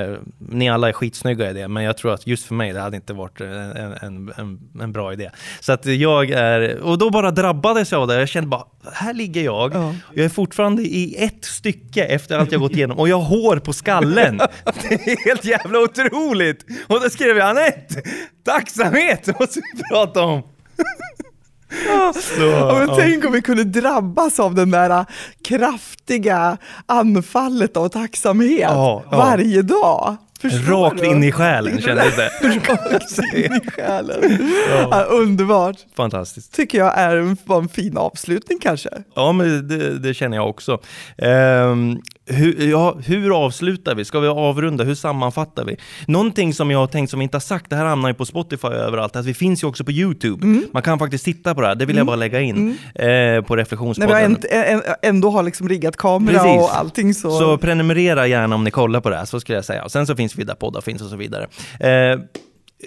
eh, 0.00 0.14
ni 0.38 0.70
alla 0.70 0.88
är 0.88 0.92
skitsnygga 0.92 1.50
i 1.50 1.52
det, 1.52 1.68
men 1.68 1.82
jag 1.82 1.96
tror 1.96 2.14
att 2.14 2.26
just 2.26 2.46
för 2.46 2.54
mig 2.54 2.72
det 2.72 2.80
hade 2.80 2.96
inte 2.96 3.12
varit 3.12 3.40
en, 3.40 3.96
en, 4.02 4.32
en, 4.36 4.60
en 4.80 4.92
bra 4.92 5.12
idé. 5.12 5.30
Så 5.60 5.72
att 5.72 5.86
jag 5.86 6.30
är, 6.30 6.80
och 6.80 6.98
då 6.98 7.10
bara 7.10 7.30
drabbades 7.30 7.92
jag 7.92 8.00
av 8.00 8.08
det. 8.08 8.18
Jag 8.18 8.28
kände 8.28 8.48
bara, 8.48 8.64
här 8.92 9.14
ligger 9.14 9.42
jag. 9.42 9.74
Ja. 9.74 9.94
Jag 10.14 10.24
är 10.24 10.28
fortfarande 10.28 10.82
i 10.82 11.24
ett 11.24 11.44
stycke 11.44 12.04
efter 12.04 12.38
allt 12.38 12.52
jag 12.52 12.60
gått 12.60 12.72
igenom 12.72 12.98
och 12.98 13.08
jag 13.08 13.20
har 13.20 13.36
hår 13.36 13.56
på 13.56 13.72
skallen. 13.72 14.38
Det 14.88 14.94
är 14.94 15.24
helt 15.24 15.44
jävla 15.44 15.78
otroligt! 15.78 16.66
Och 16.86 17.00
då 17.00 17.10
skrev 17.10 17.36
jag 17.36 17.48
Anette, 17.50 18.02
tacksamhet 18.44 19.26
måste 19.40 19.60
vi 19.74 19.82
prata 19.82 20.22
om. 20.22 20.42
Så, 22.14 22.42
Ja, 22.42 22.78
men 22.86 22.96
tänk 22.96 23.24
om 23.24 23.32
vi 23.32 23.42
kunde 23.42 23.64
drabbas 23.64 24.40
av 24.40 24.54
den 24.54 24.70
där 24.70 24.90
äh, 24.90 25.04
kraftiga 25.44 26.56
anfallet 26.86 27.76
av 27.76 27.88
tacksamhet 27.88 28.60
Ja, 28.60 29.02
ja. 29.10 29.16
varje 29.16 29.62
dag. 29.62 30.16
Förstår 30.40 30.84
Rakt 30.84 30.98
du? 31.00 31.06
in 31.06 31.24
i 31.24 31.32
själen 31.32 31.80
kändes 31.80 32.16
det. 32.16 32.30
Rakt 32.68 33.18
in 33.34 33.52
i 33.66 33.70
själen. 33.70 34.48
Ja, 34.90 35.02
underbart. 35.02 35.76
Fantastiskt. 35.96 36.54
Tycker 36.54 36.78
jag 36.78 36.98
är 36.98 37.16
en, 37.16 37.36
en 37.50 37.68
fin 37.68 37.96
avslutning 37.98 38.58
kanske. 38.58 38.88
Ja, 39.14 39.32
men 39.32 39.68
det, 39.68 39.98
det 39.98 40.14
känner 40.14 40.36
jag 40.36 40.48
också. 40.48 40.78
Ehm, 41.18 41.98
hur, 42.26 42.70
ja, 42.70 42.96
hur 43.04 43.44
avslutar 43.44 43.94
vi? 43.94 44.04
Ska 44.04 44.20
vi 44.20 44.28
avrunda? 44.28 44.84
Hur 44.84 44.94
sammanfattar 44.94 45.64
vi? 45.64 45.76
Någonting 46.06 46.54
som 46.54 46.70
jag 46.70 46.78
har 46.78 46.86
tänkt 46.86 47.10
som 47.10 47.18
vi 47.18 47.22
inte 47.22 47.36
har 47.36 47.40
sagt, 47.40 47.70
det 47.70 47.76
här 47.76 47.84
hamnar 47.84 48.08
ju 48.08 48.14
på 48.14 48.26
Spotify 48.26 48.68
överallt, 48.68 49.16
att 49.16 49.26
vi 49.26 49.34
finns 49.34 49.62
ju 49.62 49.66
också 49.66 49.84
på 49.84 49.92
YouTube. 49.92 50.46
Mm. 50.46 50.66
Man 50.72 50.82
kan 50.82 50.98
faktiskt 50.98 51.24
titta 51.24 51.54
på 51.54 51.60
det 51.60 51.66
här, 51.66 51.74
det 51.74 51.86
vill 51.86 51.96
jag 51.96 52.06
bara 52.06 52.16
lägga 52.16 52.40
in 52.40 52.78
eh, 52.94 53.04
på 53.04 53.06
När 53.06 53.40
vi 53.46 53.62
Reflektionspodden. 53.62 54.36
har 54.52 54.96
ändå 55.02 55.30
har 55.30 55.42
liksom 55.42 55.68
riggat 55.68 55.96
kamera 55.96 56.38
Precis. 56.42 56.62
och 56.62 56.76
allting 56.76 57.14
så. 57.14 57.30
Så 57.30 57.58
prenumerera 57.58 58.26
gärna 58.26 58.54
om 58.54 58.64
ni 58.64 58.70
kollar 58.70 59.00
på 59.00 59.10
det 59.10 59.16
här, 59.16 59.24
så 59.24 59.40
skulle 59.40 59.58
jag 59.58 59.64
säga. 59.64 59.84
Och 59.84 59.92
sen 59.92 60.06
så 60.06 60.16
finns 60.16 60.36
vi 60.36 60.44
där 60.44 60.54
poddar 60.54 60.80
finns 60.80 61.02
och 61.02 61.08
så 61.08 61.16
vidare. 61.16 61.46
Eh, 61.80 62.20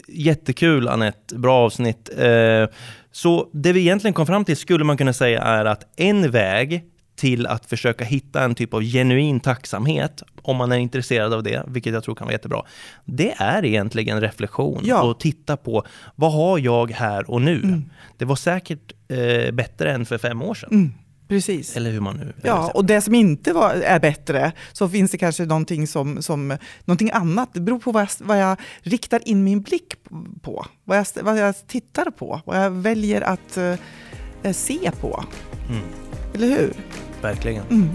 jättekul 0.07 0.87
Anette, 0.87 1.35
bra 1.35 1.55
avsnitt. 1.55 2.09
Eh, 2.17 2.67
så 3.11 3.49
det 3.53 3.73
vi 3.73 3.79
egentligen 3.79 4.13
kom 4.13 4.27
fram 4.27 4.45
till 4.45 4.57
skulle 4.57 4.83
man 4.83 4.97
kunna 4.97 5.13
säga 5.13 5.41
är 5.41 5.65
att 5.65 5.83
en 5.97 6.31
väg 6.31 6.83
till 7.17 7.47
att 7.47 7.65
försöka 7.65 8.05
hitta 8.05 8.43
en 8.43 8.55
typ 8.55 8.73
av 8.73 8.81
genuin 8.81 9.39
tacksamhet, 9.39 10.23
om 10.41 10.57
man 10.57 10.71
är 10.71 10.77
intresserad 10.77 11.33
av 11.33 11.43
det, 11.43 11.63
vilket 11.67 11.93
jag 11.93 12.03
tror 12.03 12.15
kan 12.15 12.25
vara 12.27 12.33
jättebra, 12.33 12.63
det 13.05 13.33
är 13.37 13.65
egentligen 13.65 14.21
reflektion 14.21 14.81
Ja. 14.83 15.01
och 15.03 15.19
titta 15.19 15.57
på 15.57 15.83
vad 16.15 16.33
har 16.33 16.59
jag 16.59 16.91
här 16.91 17.31
och 17.31 17.41
nu? 17.41 17.55
Mm. 17.63 17.83
Det 18.17 18.25
var 18.25 18.35
säkert 18.35 18.93
eh, 19.07 19.51
bättre 19.51 19.91
än 19.91 20.05
för 20.05 20.17
fem 20.17 20.41
år 20.41 20.53
sedan. 20.53 20.69
Mm, 20.71 20.93
precis. 21.27 21.77
Eller 21.77 21.91
hur 21.91 21.99
man 21.99 22.17
nu 22.17 22.33
Ja, 22.43 22.71
och 22.73 22.85
det 22.85 23.01
som 23.01 23.15
inte 23.15 23.53
var, 23.53 23.73
är 23.73 23.99
bättre, 23.99 24.51
så 24.73 24.89
finns 24.89 25.11
det 25.11 25.17
kanske 25.17 25.45
någonting, 25.45 25.87
som, 25.87 26.21
som, 26.21 26.57
någonting 26.85 27.11
annat. 27.13 27.49
Det 27.53 27.59
beror 27.59 27.79
på 27.79 27.91
vad 27.91 28.01
jag, 28.01 28.09
vad 28.19 28.39
jag 28.39 28.57
riktar 28.81 29.27
in 29.27 29.43
min 29.43 29.61
blick 29.61 29.93
på, 30.41 30.65
vad 30.83 30.97
jag, 30.97 31.05
vad 31.21 31.39
jag 31.39 31.67
tittar 31.67 32.11
på, 32.11 32.41
vad 32.45 32.63
jag 32.63 32.71
väljer 32.71 33.21
att 33.21 33.57
eh, 33.57 34.51
se 34.51 34.91
på. 35.01 35.23
Mm. 35.69 35.81
Eller 36.33 36.47
hur? 36.47 36.73
Verkligen. 37.21 37.63
Mm. 37.69 37.89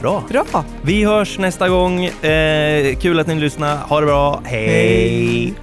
Bra. 0.00 0.24
Bra! 0.28 0.64
Vi 0.82 1.04
hörs 1.04 1.38
nästa 1.38 1.68
gång. 1.68 2.04
Eh, 2.04 2.96
kul 2.96 3.20
att 3.20 3.26
ni 3.26 3.34
lyssnar. 3.34 3.76
Ha 3.76 4.00
det 4.00 4.06
bra. 4.06 4.40
Hej. 4.44 4.66
Hej. 4.66 5.54